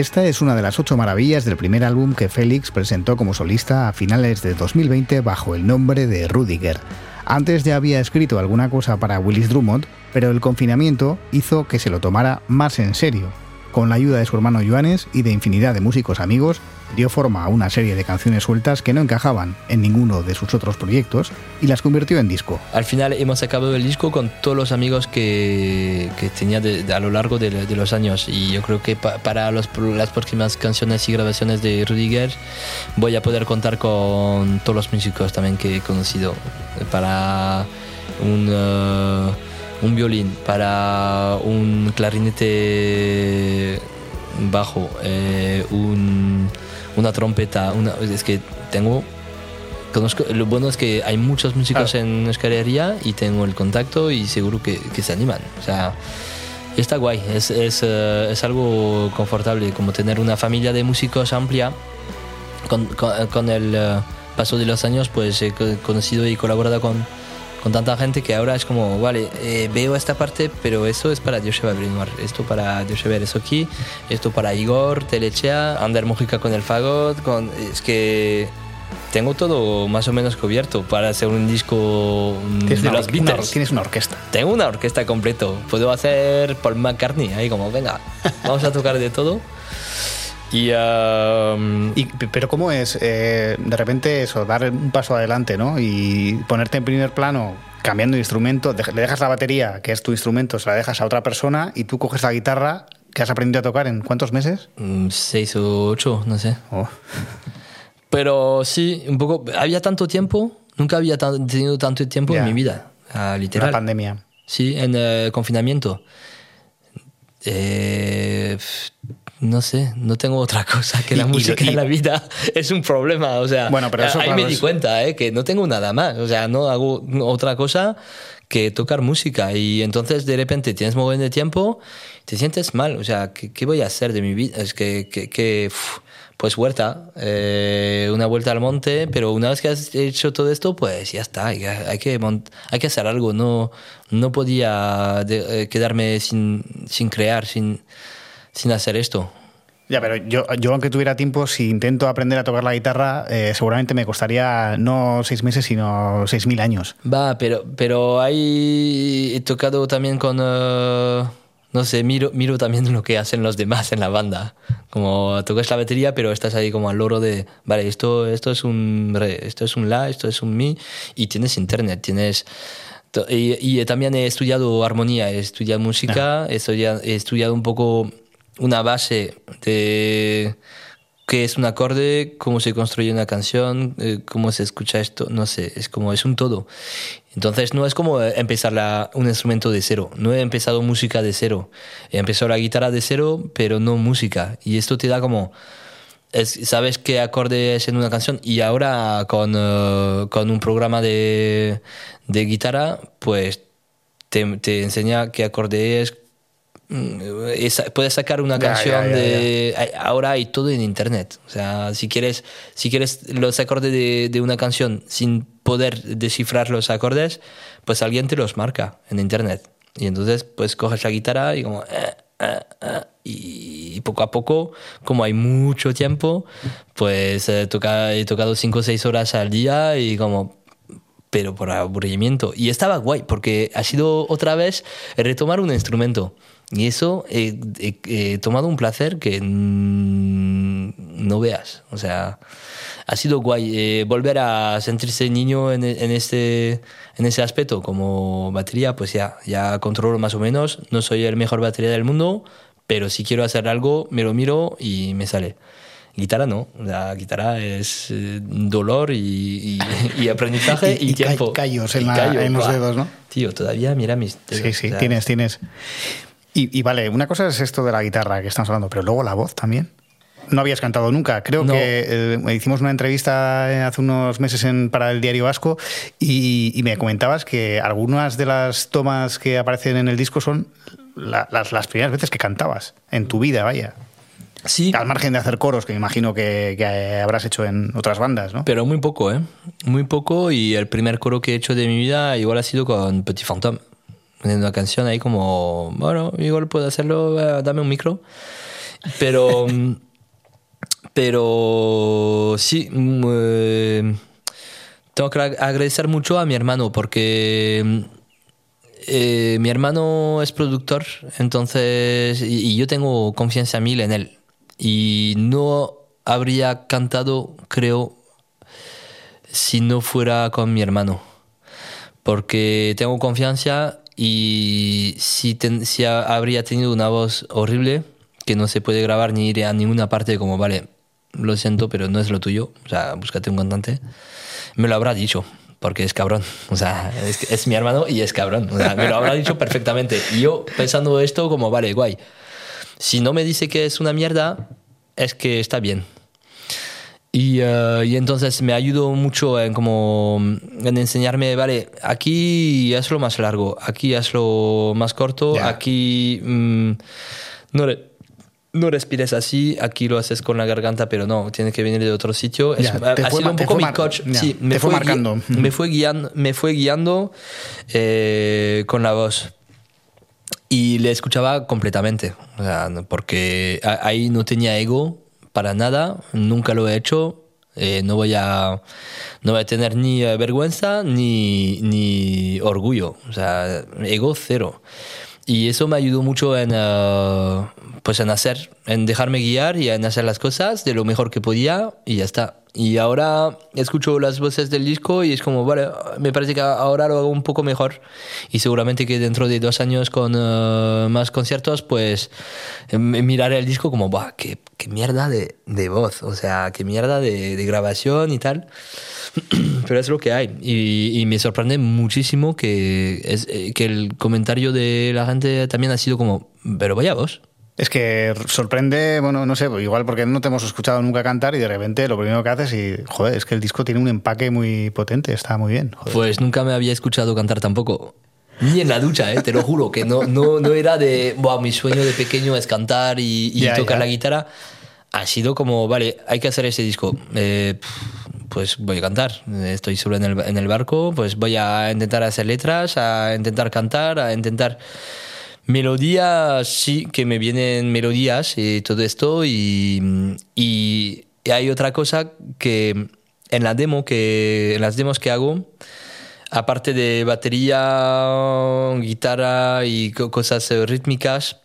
[0.00, 3.86] Esta es una de las ocho maravillas del primer álbum que Félix presentó como solista
[3.86, 6.80] a finales de 2020 bajo el nombre de Rudiger.
[7.26, 9.84] Antes ya había escrito alguna cosa para Willis Drummond,
[10.14, 13.28] pero el confinamiento hizo que se lo tomara más en serio.
[13.72, 16.62] Con la ayuda de su hermano Joanes y de infinidad de músicos amigos,
[16.96, 20.52] dio forma a una serie de canciones sueltas que no encajaban en ninguno de sus
[20.54, 21.30] otros proyectos
[21.60, 22.58] y las convirtió en disco.
[22.72, 26.60] Al final hemos acabado el disco con todos los amigos que, tenía
[26.94, 30.56] a lo largo de, los años y yo creo que pa- para los- las próximas
[30.56, 32.32] canciones y grabaciones de Rudiger
[32.96, 36.34] voy a poder contar con todos los músicos también que he conocido
[36.90, 37.64] para
[38.22, 39.30] un, eh,
[39.94, 43.80] violín, para un clarinete
[44.50, 46.48] bajo, eh, un-
[47.00, 48.40] una trompeta, una, es que
[48.70, 49.02] tengo
[49.92, 54.12] Conozco, lo bueno es que hay muchos músicos en Euskal Herria y tengo el contacto
[54.12, 55.40] y seguro que, que se animan.
[55.58, 55.94] O sea,
[56.76, 61.72] está guay, es, es, eh, es algo confortable como tener una familia de músicos amplia.
[62.68, 63.96] Con, con- con el eh,
[64.36, 67.04] paso de los años pues he co- conocido y colaborado con,
[67.62, 71.20] con tanta gente que ahora es como, vale, eh, veo esta parte, pero eso es
[71.20, 73.68] para Joseba Brinoir, esto para Joseba Esoki,
[74.08, 78.48] esto para Igor, Telechea, Ander Mujica con el fagot, con, es que
[79.12, 83.08] tengo todo más o menos cubierto para hacer un disco mm, Tienes de una, los
[83.08, 83.50] una Beatles.
[83.50, 84.16] tienes una orquesta.
[84.30, 85.56] Tengo una orquesta completo.
[85.68, 88.00] Puedo hacer Paul McCartney ahí como, venga,
[88.44, 89.40] vamos a tocar de todo.
[90.52, 95.78] Y, um, Y- pero ¿cómo es eh, de repente eso, dar un paso adelante, ¿no?
[95.78, 100.10] Y ponerte en primer plano cambiando de instrumento, le dejas la batería, que es tu
[100.10, 103.60] instrumento, se la dejas a otra persona y tú coges la guitarra que has aprendido
[103.60, 104.68] a tocar en cuántos meses?
[104.76, 106.56] mm, seis o ocho, no sé.
[106.70, 106.88] Oh.
[108.10, 109.44] Pero sí, un poco.
[109.56, 113.70] Había tanto tiempo, nunca había tenido tanto tiempo en mi vida, La literal.
[113.70, 114.24] pandemia.
[114.46, 116.02] Sí, en eh, confinamiento.
[117.44, 118.58] Eh,
[119.40, 122.22] no sé, no tengo otra cosa que la y- música y- en la vida.
[122.54, 123.68] Es un problema, o sea.
[123.70, 126.18] Bueno, pero eso, ahí claro, me di es- cuenta, eh, que no tengo nada más.
[126.18, 127.96] O sea, no hago otra cosa
[128.48, 129.52] que tocar música.
[129.52, 131.78] Y entonces de repente tienes muy buen de tiempo,
[132.24, 132.96] te sientes mal.
[132.96, 134.58] O sea, ¿qué, qué voy a hacer de mi vida?
[134.60, 135.98] Es que, que, que, uf,
[136.36, 140.74] pues huerta, eh, una vuelta al monte, pero una vez que has hecho todo esto,
[140.74, 142.18] pues ya está, hay que, hay que,
[142.70, 143.70] hay que hacer algo, no,
[144.10, 147.82] no podía de- eh, quedarme sin, sin crear, sin,
[148.52, 149.30] sin hacer esto.
[149.88, 153.52] Ya, pero yo, yo aunque tuviera tiempo, si intento aprender a tocar la guitarra, eh,
[153.54, 156.94] seguramente me costaría no seis meses, sino seis mil años.
[157.04, 160.38] Va, pero, pero ahí he tocado también con...
[160.40, 161.24] eh,
[161.72, 164.54] no sé, miro, miro también lo que hacen los demás en la banda.
[164.90, 168.62] Como tocas la batería, pero estás ahí como al loro de, vale, esto, esto es
[168.62, 170.78] un re, esto es un la, esto es un mi,
[171.16, 172.44] y tienes internet, tienes...
[173.28, 178.08] Y, y también he estudiado armonía, he estudiado música, he, estudiado, he estudiado un poco
[178.58, 180.56] una base de
[181.26, 185.46] qué es un acorde, cómo se construye una canción, eh, cómo se escucha esto, no
[185.46, 186.66] sé, es como es un todo.
[187.34, 191.32] Entonces no es como empezar la- un instrumento de cero, no he empezado música de
[191.32, 191.70] cero,
[192.10, 194.58] he empezado la guitarra de cero, pero no música.
[194.64, 195.52] Y esto te da como,
[196.32, 201.00] es- sabes qué acorde es en una canción y ahora con, eh, con un programa
[201.02, 201.80] de,
[202.28, 203.62] de guitarra, pues
[204.28, 206.16] te, te enseña qué acorde es.
[206.92, 207.20] Mm,
[207.54, 211.94] es- Puedes sacar una canción ya, ya, de ahora hay todo en internet o sea
[211.94, 212.42] si quieres
[212.74, 217.40] si quieres los acordes de, de una canción sin poder descifrar los acordes
[217.84, 221.84] pues alguien te los marca en internet y entonces pues coges la guitarra y como
[221.84, 224.72] eh, eh, eh, y poco a poco
[225.04, 226.44] como hay mucho tiempo
[226.94, 230.58] pues eh, toca, he tocado 5 o 6 horas al día y como
[231.32, 232.52] pero por aburrimiento.
[232.56, 234.84] Y estaba guay, porque ha sido otra vez
[235.16, 236.34] retomar un instrumento.
[236.72, 237.98] Y eso he, he-
[238.34, 239.40] he tomado un placer que
[240.10, 241.82] no veas.
[241.90, 242.38] O sea,
[243.06, 246.80] ha sido guay eh, volver a sentirse niño en, en este,
[247.16, 247.82] en ese aspecto.
[247.82, 250.78] Como batería, pues ya, ya controlo más o menos.
[250.90, 252.44] No soy el mejor batería del mundo,
[252.86, 255.56] pero si quiero hacer algo, me lo miro y me sale.
[256.16, 259.78] Guitarra no, la guitarra es eh, dolor y, y-
[260.22, 261.52] y aprendizaje y, Y- tiempo.
[261.52, 263.06] callos en la- en los dedos, ¿no?
[263.28, 264.64] Tío, todavía mira mis dedos.
[264.64, 265.60] Sí, sí, o sea, tienes, tienes.
[266.54, 269.22] Y, y vale, una cosa es esto de la guitarra que estamos hablando, pero luego
[269.22, 269.90] la voz también.
[270.48, 271.42] No habías cantado nunca.
[271.44, 271.72] Creo No.
[271.74, 275.78] que eh, hicimos una entrevista eh, hace unos meses en, para el Diario Vasco
[276.18, 280.66] y, y me comentabas que algunas de las tomas que aparecen en el disco son
[281.14, 283.94] la- las, las primeras veces que cantabas en tu vida, vaya.
[284.64, 288.18] Sí, Al margen de hacer coros, que me imagino que, que habrás hecho en otras
[288.18, 288.64] bandas, ¿no?
[288.64, 289.40] pero muy poco, ¿eh?
[289.86, 292.84] Muy poco y el primer coro que he hecho de mi vida igual ha sido
[292.84, 293.78] con Petit Fantôme.
[294.42, 298.22] En una canción ahí como, bueno, igual puedo hacerlo, dame un micro.
[299.18, 299.94] Pero, mm,
[301.12, 304.14] pero sí, mm, eh,
[305.14, 308.00] tengo que ag- agradecer mucho a mi hermano porque mm,
[309.06, 311.04] eh, mi hermano es productor,
[311.38, 314.38] entonces, y, y yo tengo confianza mil en él.
[314.78, 318.16] Y no habría cantado, creo,
[319.50, 321.20] si no fuera con mi hermano.
[322.22, 328.02] Porque tengo confianza y si, ten- si ha- habría tenido una voz horrible
[328.44, 330.88] que no se puede grabar ni ir a ninguna parte como, vale,
[331.32, 333.98] lo siento, pero no es lo tuyo, o sea, búscate un cantante,
[334.76, 335.44] me lo habrá dicho.
[335.78, 339.08] Porque es cabrón, o sea, es, es mi hermano y es cabrón, o sea, me
[339.08, 340.20] lo habrá dicho perfectamente.
[340.34, 342.18] Y yo pensando esto como, vale, guay,
[342.98, 344.68] si no me dice que es una mierda,
[345.16, 346.04] es que está bien.
[347.32, 350.40] Y, eh, y entonces me ayudó mucho en, como,
[350.82, 356.90] en enseñarme, vale, aquí hazlo más largo, aquí hazlo más corto, aquí mm,
[357.72, 358.10] no, re-
[358.72, 362.10] no respires así, aquí lo haces con la garganta, pero no, tiene que venir de
[362.10, 362.74] otro sitio.
[362.76, 364.22] Es- te ha fue sido un poco mi coach.
[364.32, 365.38] sí, te fue gui- marcando.
[365.48, 367.30] me fue guiando, me fue guiando
[367.92, 369.54] eh, con la voz
[370.68, 375.22] y le escuchaba completamente, o sea, no- porque ahí no tenía ego
[375.52, 377.44] para nada, nunca lo he hecho,
[377.76, 378.82] eh, no, voy a,
[379.42, 384.82] no voy a tener ni vergüenza ni, ni orgullo, o sea, ego cero.
[385.46, 387.66] Y eso me ayudó mucho en, eh,
[388.02, 391.40] pues en hacer, en dejarme guiar y en hacer las cosas de lo mejor que
[391.40, 392.56] podía y ya está.
[392.72, 395.88] Y ahora escucho las voces del disco y es como, vale,
[396.18, 398.00] me parece que ahora lo hago un poco mejor.
[398.50, 402.30] Y seguramente que dentro de dos años con eh, más conciertos, pues
[402.88, 406.22] eh, miraré el disco como, ¡buah, qué, qué mierda de, de voz!
[406.22, 408.68] O sea, qué mierda de, de grabación y tal.
[409.86, 410.56] Pero es lo que hay.
[410.60, 415.92] Y, y me sorprende muchísimo que, es, eh, que el comentario de la gente también
[415.92, 417.40] ha sido como, pero vaya vos.
[417.80, 421.58] Es que sorprende, bueno, no sé, igual porque no te hemos escuchado nunca cantar y
[421.60, 424.50] de repente lo primero que haces y, joder, es que el disco tiene un empaque
[424.50, 425.92] muy potente, está muy bien.
[425.96, 426.12] joder.
[426.12, 428.14] Pues nunca me había escuchado cantar tampoco.
[428.60, 429.40] Ni en la ducha, ¿eh?
[429.40, 432.66] te lo juro, que no, no, no era de, Buah, mi sueño de pequeño es
[432.66, 434.00] cantar y, y Ya, tocar ya.
[434.00, 434.46] la guitarra.
[435.12, 437.16] Ha sido como, vale, hay que hacer ese disco.
[437.34, 437.80] Eh,
[438.50, 439.32] pues voy a cantar.
[439.64, 443.70] Estoy solo en el, en el barco, pues voy a intentar hacer letras, a intentar
[443.70, 444.76] cantar, a intentar...
[445.70, 449.44] Melodías, sí, que me vienen melodías y todo esto.
[449.44, 453.08] Y, y hay otra cosa que
[453.50, 455.70] en la demo, que en las demos que hago,
[456.50, 457.78] aparte de batería,
[459.00, 461.58] guitarra y co- cosas eh, rítmicas,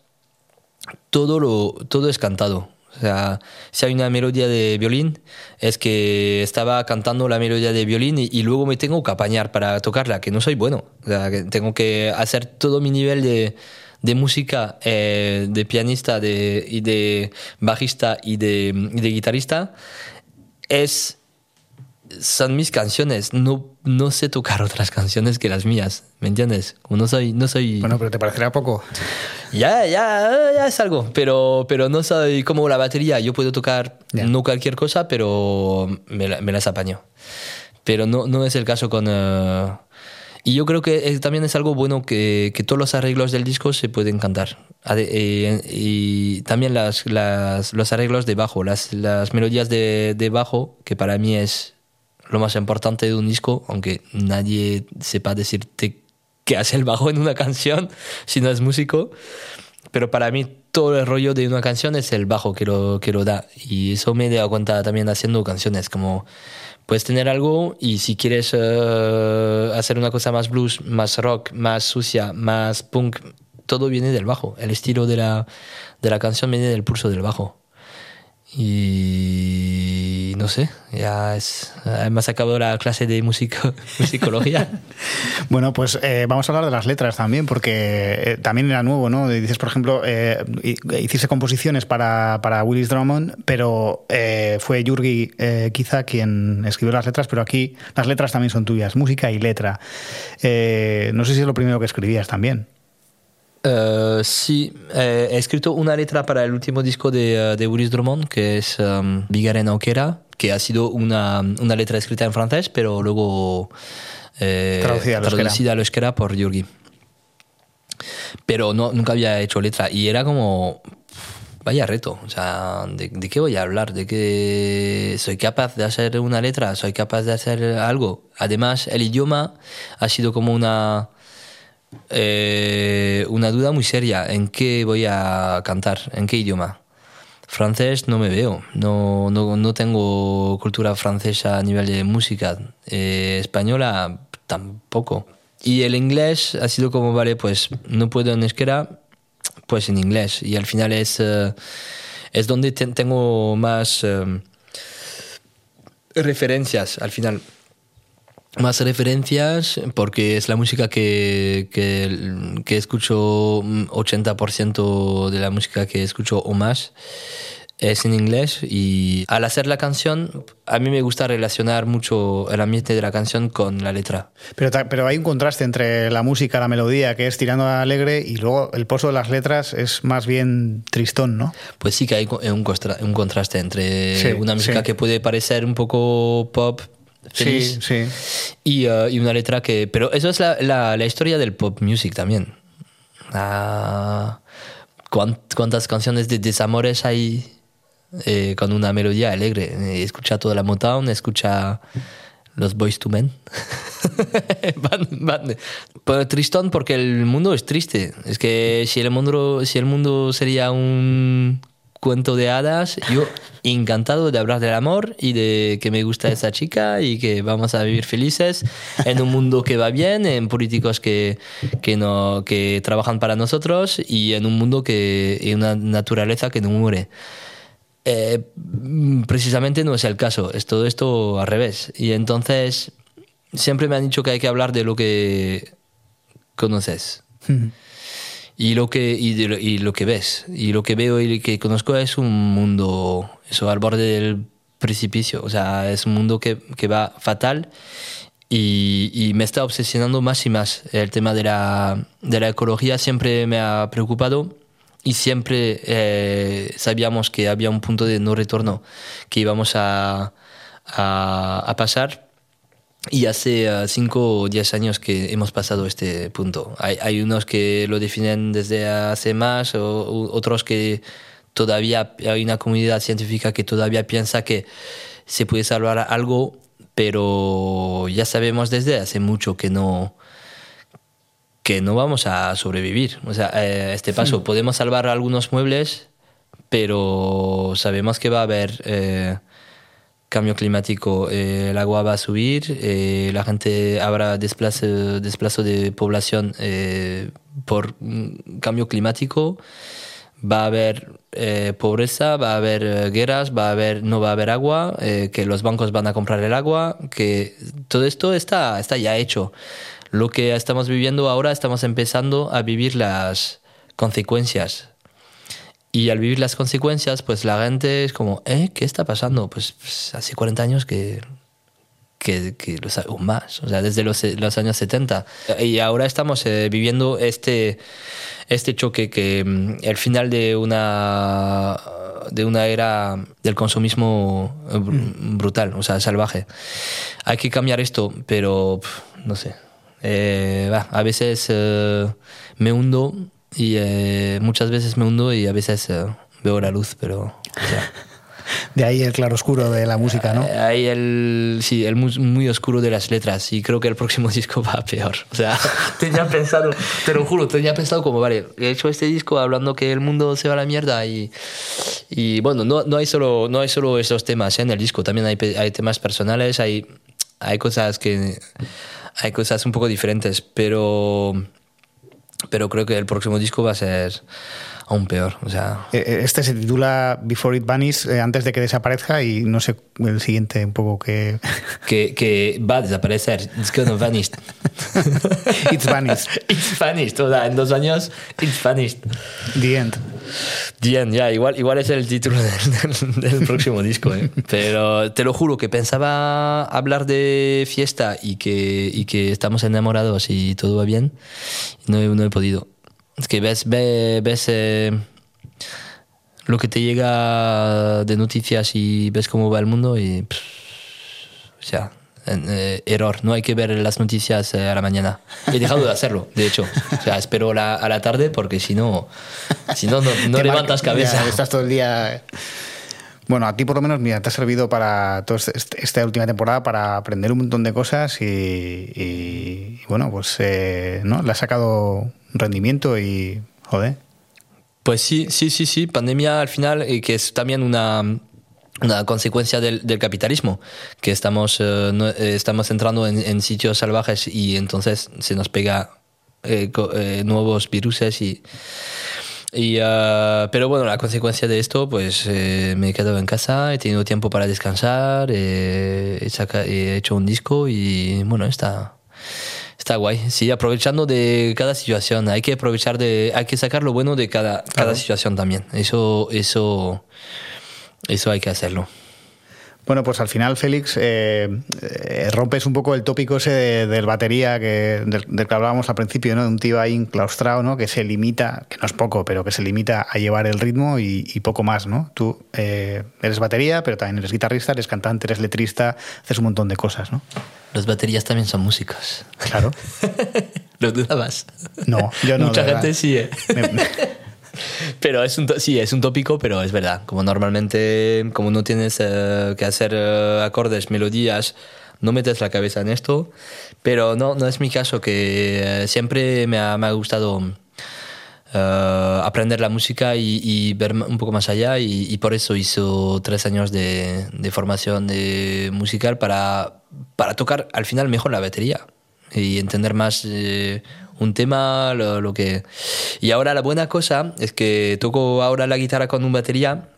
[1.10, 2.70] todo, lo, todo es cantado.
[2.98, 3.40] O sea,
[3.72, 5.20] si hay una melodía de violín,
[5.60, 9.52] es que estaba cantando la melodía de violín y, y luego me tengo que apañar
[9.52, 10.86] para tocarla, que no soy bueno.
[11.04, 13.56] O sea, que tengo que hacer todo mi nivel de,
[14.06, 19.74] de música, eh, de pianista de, y de bajista y de, y de guitarrista.
[20.70, 21.18] Es
[22.20, 23.34] son mis canciones.
[23.34, 26.04] No, no sé tocar otras canciones que las mías.
[26.20, 26.76] ¿Me entiendes?
[26.84, 27.80] Como no soy, no soy.
[27.80, 28.84] Bueno, pero te parecerá poco.
[29.52, 31.10] Ya, ya, ya es algo.
[31.14, 33.20] Pero, pero no soy como la batería.
[33.20, 34.26] Yo puedo tocar Ya.
[34.26, 37.02] no cualquier cosa, pero me, me las apaño.
[37.84, 39.06] Pero no, no es el caso con.
[39.08, 39.72] eh,
[40.46, 43.44] y yo creo que eh, también es algo bueno que, que todos los arreglos del
[43.44, 44.58] disco se pueden cantar.
[44.84, 50.30] Ade- eh, y también las, las- los arreglos de bajo, las, las melodías de, de
[50.30, 51.74] bajo, que para mí es
[52.30, 56.02] lo más importante de un disco, aunque nadie sepa decirte
[56.44, 57.90] qué hace el bajo en una canción
[58.26, 59.10] si no es músico.
[59.92, 63.14] Pero para mí todo el rollo de una canción es el bajo que lo, que
[63.14, 63.48] lo da.
[63.56, 66.26] Y eso me he dado cuenta también haciendo canciones, como
[66.86, 71.84] puedes tener algo y si quieres eh, hacer una cosa más blues, más rock, más
[71.84, 73.20] sucia, más punk,
[73.66, 74.56] todo viene del bajo.
[74.58, 75.48] El estilo de la,
[76.02, 77.58] de la canción viene del pulso del bajo.
[78.58, 81.74] Y no sé, ya es.
[81.86, 83.22] Hemos acabado la clase de
[84.00, 84.70] musicología.
[85.50, 89.10] Bueno, pues eh, vamos a hablar de las letras también, porque eh, también era nuevo,
[89.10, 89.30] ¿no?
[89.30, 95.32] Dices, por ejemplo, eh, hi- hiciste composiciones para, para Willis Drummond, pero eh, fue Yurgi
[95.72, 99.80] quizá quien escribió las letras, pero aquí las letras también son tuyas, música y letra.
[100.42, 102.66] No sé si es lo primero que escribías también.
[103.68, 107.90] Eh, sí, eh, he escrito una letra para el último disco de, eh, de Willis
[107.90, 112.70] Drummond, que es um, Bigaren Auquera, que ha sido una, una letra escrita en francés,
[112.70, 113.72] pero luego
[114.40, 116.64] eh, Traducida traducida al euskera por Yurgi.
[118.46, 120.84] Pero no, nunca había hecho letra y era como,
[121.64, 123.94] vaya reto, o sea, ¿de, de qué voy a hablar?
[123.94, 126.76] ¿De qué soy capaz de hacer una letra?
[126.76, 128.30] ¿Soy capaz de hacer algo?
[128.38, 129.56] Además, el idioma
[129.98, 131.10] ha sido como una
[132.10, 136.80] eh, una duda muy seria en qué voy a cantar, en qué idioma.
[137.48, 142.58] Francés no me veo, no, no, no tengo cultura francesa a nivel de música.
[142.88, 145.28] Eh, española tampoco.
[145.64, 149.00] Y el inglés ha sido como, vale, pues no puedo en euskera,
[149.68, 150.42] pues en inglés.
[150.44, 151.54] Y al final es, eh,
[152.34, 154.42] es donde te- tengo más eh,
[156.16, 157.42] referencias al final.
[158.60, 165.86] Más referencias porque es la música que, que, que escucho mm, 80% de la música
[165.86, 166.94] que escucho o más
[167.78, 172.62] es en inglés y al hacer la canción a mí me gusta relacionar mucho el
[172.62, 174.32] ambiente de la canción con la letra.
[174.56, 178.24] Pero, pero hay un contraste entre la música, la melodía, que es tirando a alegre,
[178.26, 181.54] y luego el pozo de las letras es más bien tristón, ¿no?
[181.78, 182.64] Pues sí que hay co- un,
[183.02, 184.84] un contraste entre Sí, una música sí.
[184.84, 186.80] que puede parecer un poco pop
[187.34, 188.45] feliz, Sí, sí.
[188.66, 189.88] Y, y una letra que...
[189.88, 192.54] Pero eso es la, la- historia del pop music también.
[193.32, 194.40] Ah,
[195.10, 197.46] ¿cuán- ¿Cuántas canciones de desamores hay
[198.26, 199.74] eh, con una melodía alegre?
[199.74, 201.80] Eh, Escucha toda la Motown, escucha
[202.56, 203.32] los Boys to Men.
[204.78, 205.56] Van- van-
[206.04, 208.14] Pero tristón porque el mundo es triste.
[208.26, 211.60] Es que si el mundo, si el mundo sería un
[212.06, 213.28] cuento de hadas, yo
[213.64, 217.74] encantado de hablar del amor y de que me gusta esa chica y que vamos
[217.74, 218.64] a vivir felices
[219.06, 221.40] en un mundo que va bien, en políticos que,
[221.82, 226.62] que, no, que trabajan para nosotros y en un mundo que, y una naturaleza que
[226.62, 227.10] no muere.
[228.06, 228.40] Eh,
[229.26, 231.92] precisamente no es el caso, es todo esto al revés.
[231.96, 232.92] Y entonces
[233.52, 235.74] siempre me han dicho que hay que hablar de lo que
[236.56, 237.24] conoces
[238.58, 241.60] y lo que y, de y lo que ves y lo que veo y que
[241.60, 244.46] conozco es un mundo eso al borde del
[244.80, 245.42] precipicio.
[245.44, 247.70] O sea es un mundo que, que va fatal
[248.50, 252.98] y, y me está obsesionando más y más el tema de la, de la ecología.
[252.98, 254.56] Siempre me ha preocupado
[255.04, 258.82] y siempre eh, sabíamos que había un punto de no retorno
[259.30, 260.34] que íbamos a,
[260.86, 262.25] a, a pasar
[263.12, 266.76] y hace 5 o 10 años que hemos pasado este punto.
[266.80, 271.02] Hay, hay unos que lo definen desde hace más, o, u- otros que
[271.54, 274.66] todavía hay una comunidad científica que todavía piensa que
[275.26, 276.58] se puede salvar algo,
[276.96, 280.16] pero ya sabemos desde hace mucho que no
[281.64, 283.18] que no vamos a sobrevivir.
[283.26, 286.10] O sea, eh, este paso podemos salvar algunos muebles,
[286.70, 289.38] pero sabemos que va a haber eh,
[290.36, 295.94] cambio climático, eh, el agua va a subir, eh, la gente habrá desplazo, desplazo de
[295.94, 297.32] población eh,
[297.64, 299.58] por mm, cambio climático,
[300.44, 301.22] va a haber
[301.78, 305.64] pobreza, va a haber guerras, va a haber, no va a haber agua, que los
[305.64, 307.56] bancos van a comprar el agua, que
[307.88, 309.52] todo esto está, está ya hecho.
[310.12, 313.62] Lo que estamos viviendo ahora, estamos empezando a vivir las
[313.98, 314.95] consecuencias.
[315.96, 318.70] Y al vivir las consecuencias, pues la gente es como, ¿eh?
[318.74, 319.50] ¿Qué está pasando?
[319.50, 321.22] Pues, pues, hace 40 años que,
[322.18, 325.26] que, que lo sabe- o más, o sea, desde los, los años 70.
[325.60, 327.78] Y ahora estamos eh, viviendo este,
[328.50, 331.78] este choque que mm, el final de una,
[332.30, 336.46] de una era del consumismo eh, br- brutal, o sea, salvaje.
[337.24, 339.56] Hay que cambiar esto, pero pf, no sé.
[340.02, 342.06] Eh, va, a veces eh,
[342.58, 343.14] me hundo
[343.56, 346.06] y eh, muchas veces me hundo y a veces eh,
[346.44, 347.22] veo la luz, pero...
[347.22, 347.92] o sea,
[348.76, 350.44] De ahí el claroscuro de la música, ¿no?
[350.46, 353.96] eh, Hay el, sí, el mu- muy oscuro de las letras y creo que el
[353.96, 355.16] próximo disco va peor.
[355.32, 355.58] O sea,
[356.00, 356.70] tenía pensado,
[357.06, 360.36] te lo juro, tenía pensado como, vale, he hecho este disco hablando que el mundo
[360.36, 361.32] se va a la mierda y,
[362.10, 364.62] y bueno, no, no, hay solo, no hay solo esos temas ¿eh?
[364.62, 366.86] en el disco, también hay, hay temas personales, hay,
[367.40, 368.38] hay cosas que...
[369.22, 371.34] Hay cosas un poco diferentes, pero,
[372.50, 374.24] pero creo que el próximo disco va a ser
[374.88, 375.36] aún peor.
[375.44, 379.22] O sea, Eh, eh, Este se titula Before It Vanishes, eh, antes de que desaparezca,
[379.24, 381.40] y no sé el siguiente un poco que...
[381.88, 383.50] que, que va a desaparecer.
[383.58, 384.30] It's gonna vanish.
[385.72, 387.20] It's Vanished, It's vanished.
[387.20, 389.00] O sea, en dos años, it's vanished.
[389.60, 389.96] The End.
[390.82, 392.52] Bien, ya, igual, igual es el título del,
[393.22, 394.30] del- del próximo disco, ¿eh?
[394.50, 400.30] Pero te lo juro que pensaba hablar de fiesta y que, y que estamos enamorados
[400.30, 401.12] y todo va bien.
[401.88, 402.68] No, he- no he podido.
[403.18, 404.92] Es que ves, ve- ves eh,
[406.46, 410.24] lo que te llega de noticias y ves cómo va el mundo y.
[410.24, 410.38] pff,
[411.60, 411.92] o sea,
[412.28, 413.20] eh, error.
[413.24, 415.20] No hay que ver las noticias eh, a la mañana.
[415.52, 416.66] He dejado de hacerlo, de hecho.
[416.98, 419.08] O sea, espero la- a la tarde porque si no,
[419.76, 421.24] si no, no, levantas cabeza.
[421.24, 422.24] ya, estás todo el día...
[423.28, 426.28] Bueno, a ti por lo menos, mira, te ha servido para toda este- esta última
[426.28, 431.24] temporada para aprender un montón de cosas y, y- y bueno, pues eh, ¿no?
[431.24, 433.98] le has sacado rendimiento y, joder,
[434.84, 435.88] Pues sí, sí, sí, sí.
[435.88, 438.04] Pandemia al final, eh, que es también una,
[438.82, 440.60] una consecuencia del, capitalismo,
[441.02, 445.90] que estamos, eh, eh, estamos entrando en, sitios salvajes y entonces se nos pega
[447.24, 448.44] nuevos viruses y...
[449.52, 453.80] y, ah, pero bueno, la consecuencia de esto, pues me he quedado en casa, he
[453.80, 458.98] tenido tiempo para descansar, he, saca- he hecho un disco y bueno, está,
[459.86, 462.28] Está guay, sí, aprovechando de cada situación.
[462.28, 465.64] Hay que aprovechar de, hay que sacar lo bueno de cada, cada situación también.
[465.74, 467.06] Eso, eso,
[468.08, 468.88] eso hay que hacerlo.
[469.86, 471.48] Bueno, pues al final, Félix, eh,
[471.82, 475.90] eh, rompes un poco el tópico ese de- del batería que, del, del que hablábamos
[475.90, 476.42] al principio, ¿no?
[476.42, 477.78] De un tío ahí enclaustrado, ¿no?
[477.78, 480.98] Que se limita, que no es poco, pero que se limita a llevar el ritmo
[480.98, 482.10] y, y poco más, ¿no?
[482.16, 486.68] Tú eh, eres batería, pero también eres guitarrista, eres cantante, eres letrista, haces un montón
[486.68, 487.22] de cosas, ¿no?
[487.74, 489.26] Los baterías también son músicos.
[489.38, 489.70] Claro.
[490.80, 491.46] ¿Lo dudabas?
[491.86, 492.48] No, yo no.
[492.48, 493.18] Mucha gente sí.
[493.18, 493.30] ¿eh?
[493.54, 493.84] Me- me-
[495.00, 497.02] Pero es un, sí, es un tópico, pero es verdad.
[497.06, 501.56] Como normalmente, como no tienes eh, que hacer eh, acordes, melodías,
[502.02, 503.32] no metes la cabeza en esto.
[503.82, 507.42] Pero no, no es mi caso, que eh, siempre me ha, me ha gustado
[508.58, 511.78] aprender la música y, ver un poco más allá.
[511.78, 516.82] Y, por eso hizo tres años de, formación de musical para,
[517.18, 518.80] para tocar al final mejor la batería
[519.34, 520.26] y entender más
[521.20, 522.64] un tema, lo, lo que...
[523.22, 526.90] Y ahora la buena cosa es que toco ahora la guitarra con un batería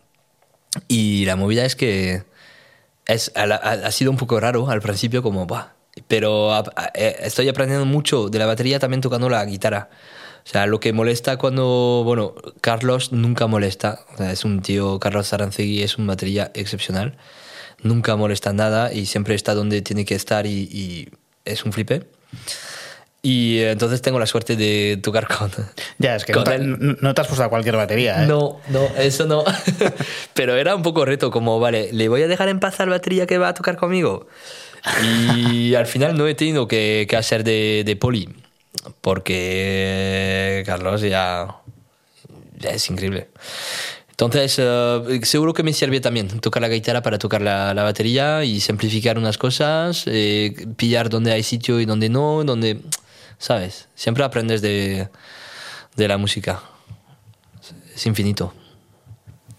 [0.88, 2.24] y la movida es que
[3.06, 5.72] es, ha, sido un poco raro al principio, como, "Buah",
[6.06, 6.50] pero
[6.94, 9.88] eh, estoy aprendiendo mucho de la batería también tocando la guitarra.
[10.44, 14.98] O sea, lo que molesta cuando, bueno, Carlos nunca molesta, o sea, es un tío,
[15.00, 17.18] Carlos Arancegui es un batería excepcional,
[17.82, 21.08] nunca molesta nada y siempre está donde tiene que estar y, y
[21.44, 22.06] es un flipe.
[23.20, 25.50] Y eh, entonces tengo la suerte de tocar con...
[25.98, 26.96] ya, es que no te, él.
[27.00, 28.26] no- te has puesto a cualquier batería, ¿eh?
[28.26, 29.44] No, no, eso no.
[30.34, 33.26] Pero era un poco reto, como, vale, ¿le voy a dejar en paz al batería
[33.26, 34.28] que va a tocar conmigo?
[35.02, 38.28] Y al final no he tenido que, que hacer de, de poli,
[39.00, 41.56] porque Carlos ya,
[42.58, 43.28] ya es increíble.
[44.10, 48.44] Entonces, eh, seguro que me sirve también tocar la guitarra para tocar la, la batería
[48.44, 52.80] y simplificar unas cosas, eh, pillar donde hay sitio y donde no, donde,
[53.38, 53.88] ¿sabes?
[53.94, 55.08] Siempre aprendes de,
[55.96, 56.60] de la música.
[57.94, 58.52] Es infinito.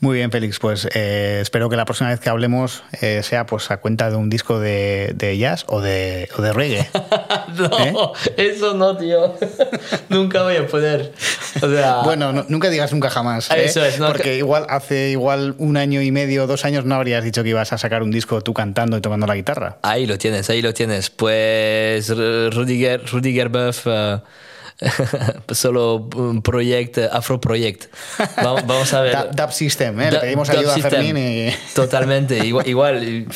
[0.01, 0.59] Muy bien, Félix.
[0.59, 4.15] Pues eh, espero que la próxima vez que hablemos eh, sea pues a cuenta de
[4.15, 6.89] un disco de, de jazz o de, o de reggae.
[7.49, 9.33] No, eso no, tío.
[10.09, 11.11] Nunca voy a poder.
[11.61, 13.49] O sea, Bueno, no- nunca digas nunca jamás.
[13.51, 13.65] ¿eh?
[13.65, 16.95] Eso es, no, Porque que- igual hace igual un año y medio, dos años, no
[16.95, 19.77] habrías dicho que ibas a sacar un disco tú cantando y tocando la guitarra.
[19.81, 21.09] ahí lo tienes, ahí lo tienes.
[21.09, 24.19] Pues Rudiger, Rudiger Buff, eh,
[25.51, 27.85] solo un proyecto, Afro Project.
[28.37, 29.13] Vamos, vamos a ver.
[29.35, 30.11] Da- Dub System, ¿eh?
[30.11, 30.91] Le pedimos ayuda a System.
[30.91, 31.53] Fermín y...
[31.75, 33.27] Totalmente, igual, igual,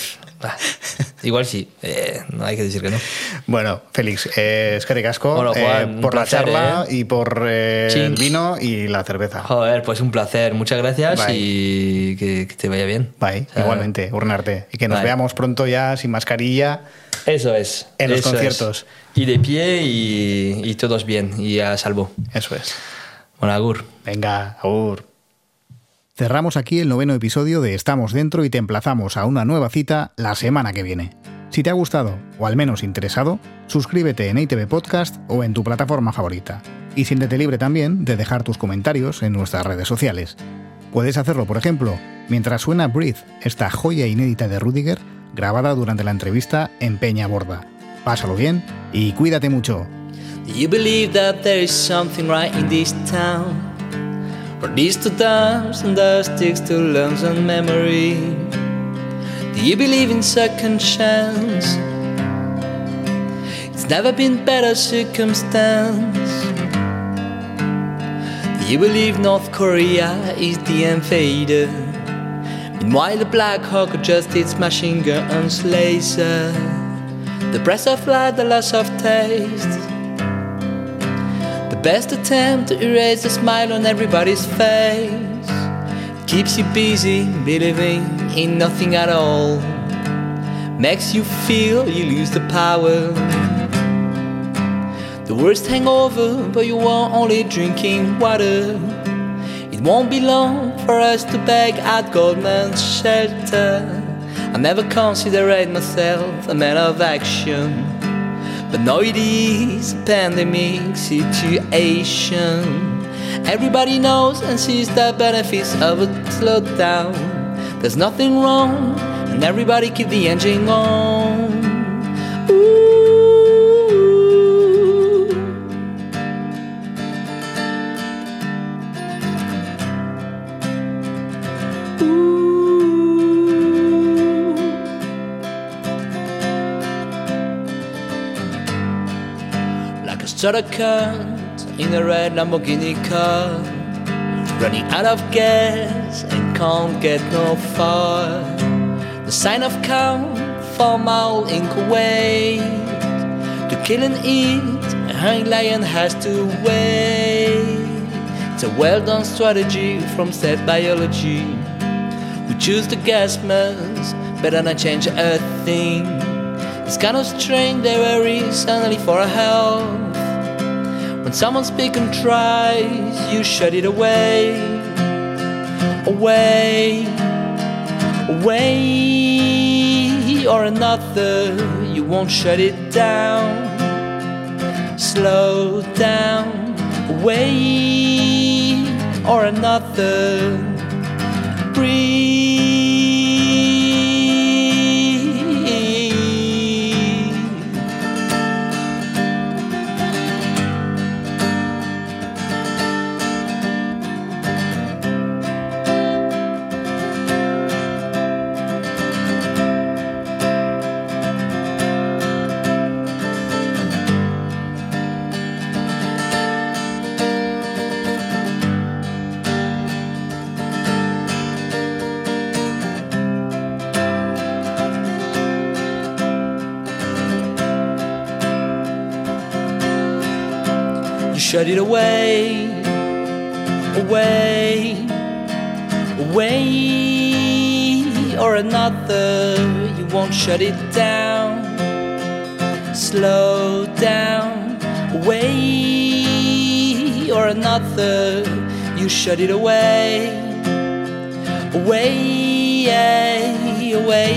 [1.23, 1.69] igual sí.
[1.81, 2.97] Eh, no hay que decir que no.
[3.47, 6.95] Bueno, Félix, eh, es que ricasco Bueno, Juan, un por placer, la charla ¿eh?
[6.95, 9.43] y por eh, el vino y la cerveza.
[9.43, 10.53] Joder, pues un placer.
[10.53, 11.35] Muchas gracias Bye.
[11.37, 13.13] y que, que te vaya bien.
[13.19, 14.67] Bye, O sea, igualmente, urnarte.
[14.71, 15.05] Y que nos Bye.
[15.05, 16.81] veamos pronto ya sin mascarilla.
[17.25, 17.87] Eso es.
[17.97, 18.25] En los es.
[18.25, 18.85] conciertos.
[19.15, 22.11] Y de pie y, y todos bien y a salvo.
[22.33, 22.75] Eso es.
[23.39, 23.85] Bueno, agur.
[24.05, 25.07] Venga, agur.
[26.15, 30.13] Cerramos aquí el noveno episodio de Estamos Dentro y te emplazamos a una nueva cita
[30.15, 31.11] la semana que viene.
[31.49, 35.63] Si te ha gustado, o al menos interesado, suscríbete en ITV Podcast o en tu
[35.63, 36.61] plataforma favorita.
[36.95, 40.37] Y siéntete libre también de dejar tus comentarios en nuestras redes sociales.
[40.91, 41.97] Puedes hacerlo, por ejemplo,
[42.29, 44.99] mientras suena Breathe, esta joya inédita de Rudiger,
[45.34, 47.61] grabada durante la entrevista en Peña Borda.
[48.03, 49.88] Pásalo bien y cuídate mucho.
[50.45, 53.55] Do you believe that there is something right in this town?
[54.61, 58.15] Or these two times and the sticks to lungs and memory?
[59.53, 61.77] Do you believe in second chance?
[63.73, 66.43] It's never been better circumstance.
[68.60, 71.82] Do you believe North Korea is the invader?
[72.84, 76.51] Meanwhile, the Black Hawk adjusts its machine guns laser.
[77.53, 79.80] The breath of light, the loss of taste.
[81.69, 85.49] The best attempt to erase the smile on everybody's face.
[86.27, 88.03] Keeps you busy believing
[88.35, 89.61] in nothing at all.
[90.77, 93.07] Makes you feel you lose the power.
[95.23, 98.77] The worst hangover, but you are only drinking water.
[99.72, 104.01] It won't be long for us to beg at Goldman's shelter.
[104.53, 107.85] I never considered myself a man of action.
[108.69, 112.64] But now it is a pandemic situation.
[113.45, 116.07] Everybody knows and sees the benefits of a
[116.38, 117.14] slowdown.
[117.81, 118.99] There's nothing wrong,
[119.30, 121.22] and everybody keep the engine on.
[140.43, 143.63] Like a cunt in a red Lamborghini car,
[144.59, 148.43] running out of gas and can't get no far.
[149.23, 150.37] The sign of count
[150.75, 152.59] for mile in Kuwait.
[153.69, 157.77] To kill and eat, a hungry lion has to wait.
[158.53, 161.45] It's a well done strategy from set biology.
[162.49, 166.05] We choose the gas mask, better not change a thing.
[166.85, 170.02] It's kind of strange they worry suddenly for health.
[171.23, 174.59] When someone speaks and tries, you shut it away,
[176.05, 177.05] away,
[178.27, 178.65] away,
[180.45, 181.55] or another.
[181.93, 183.69] You won't shut it down.
[184.99, 186.75] Slow down,
[187.09, 188.83] away,
[189.25, 190.57] or another.
[191.73, 192.62] Breathe.
[231.53, 232.65] Shut it away,
[234.01, 234.97] away,
[236.17, 236.57] away,
[238.39, 239.55] or another.
[239.95, 241.61] You won't shut it down.
[242.95, 244.81] Slow down,
[245.21, 246.25] away,
[247.30, 248.43] or another.
[248.97, 250.34] You shut it away,
[251.75, 252.88] away,
[253.93, 254.31] away,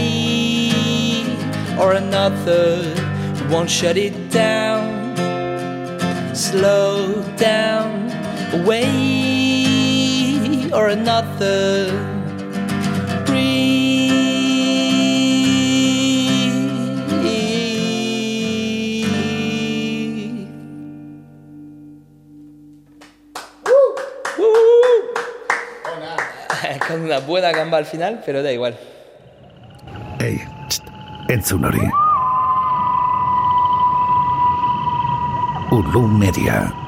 [1.81, 2.95] or another.
[3.39, 4.86] You won't shut it down
[6.57, 8.11] slow down,
[8.53, 9.67] away
[10.73, 11.93] or another.
[26.89, 28.77] Con una buena gamba al final, pero da igual.
[30.21, 30.85] Ei, txt,
[31.29, 32.06] entzun hori.
[35.77, 36.86] Ulu Media.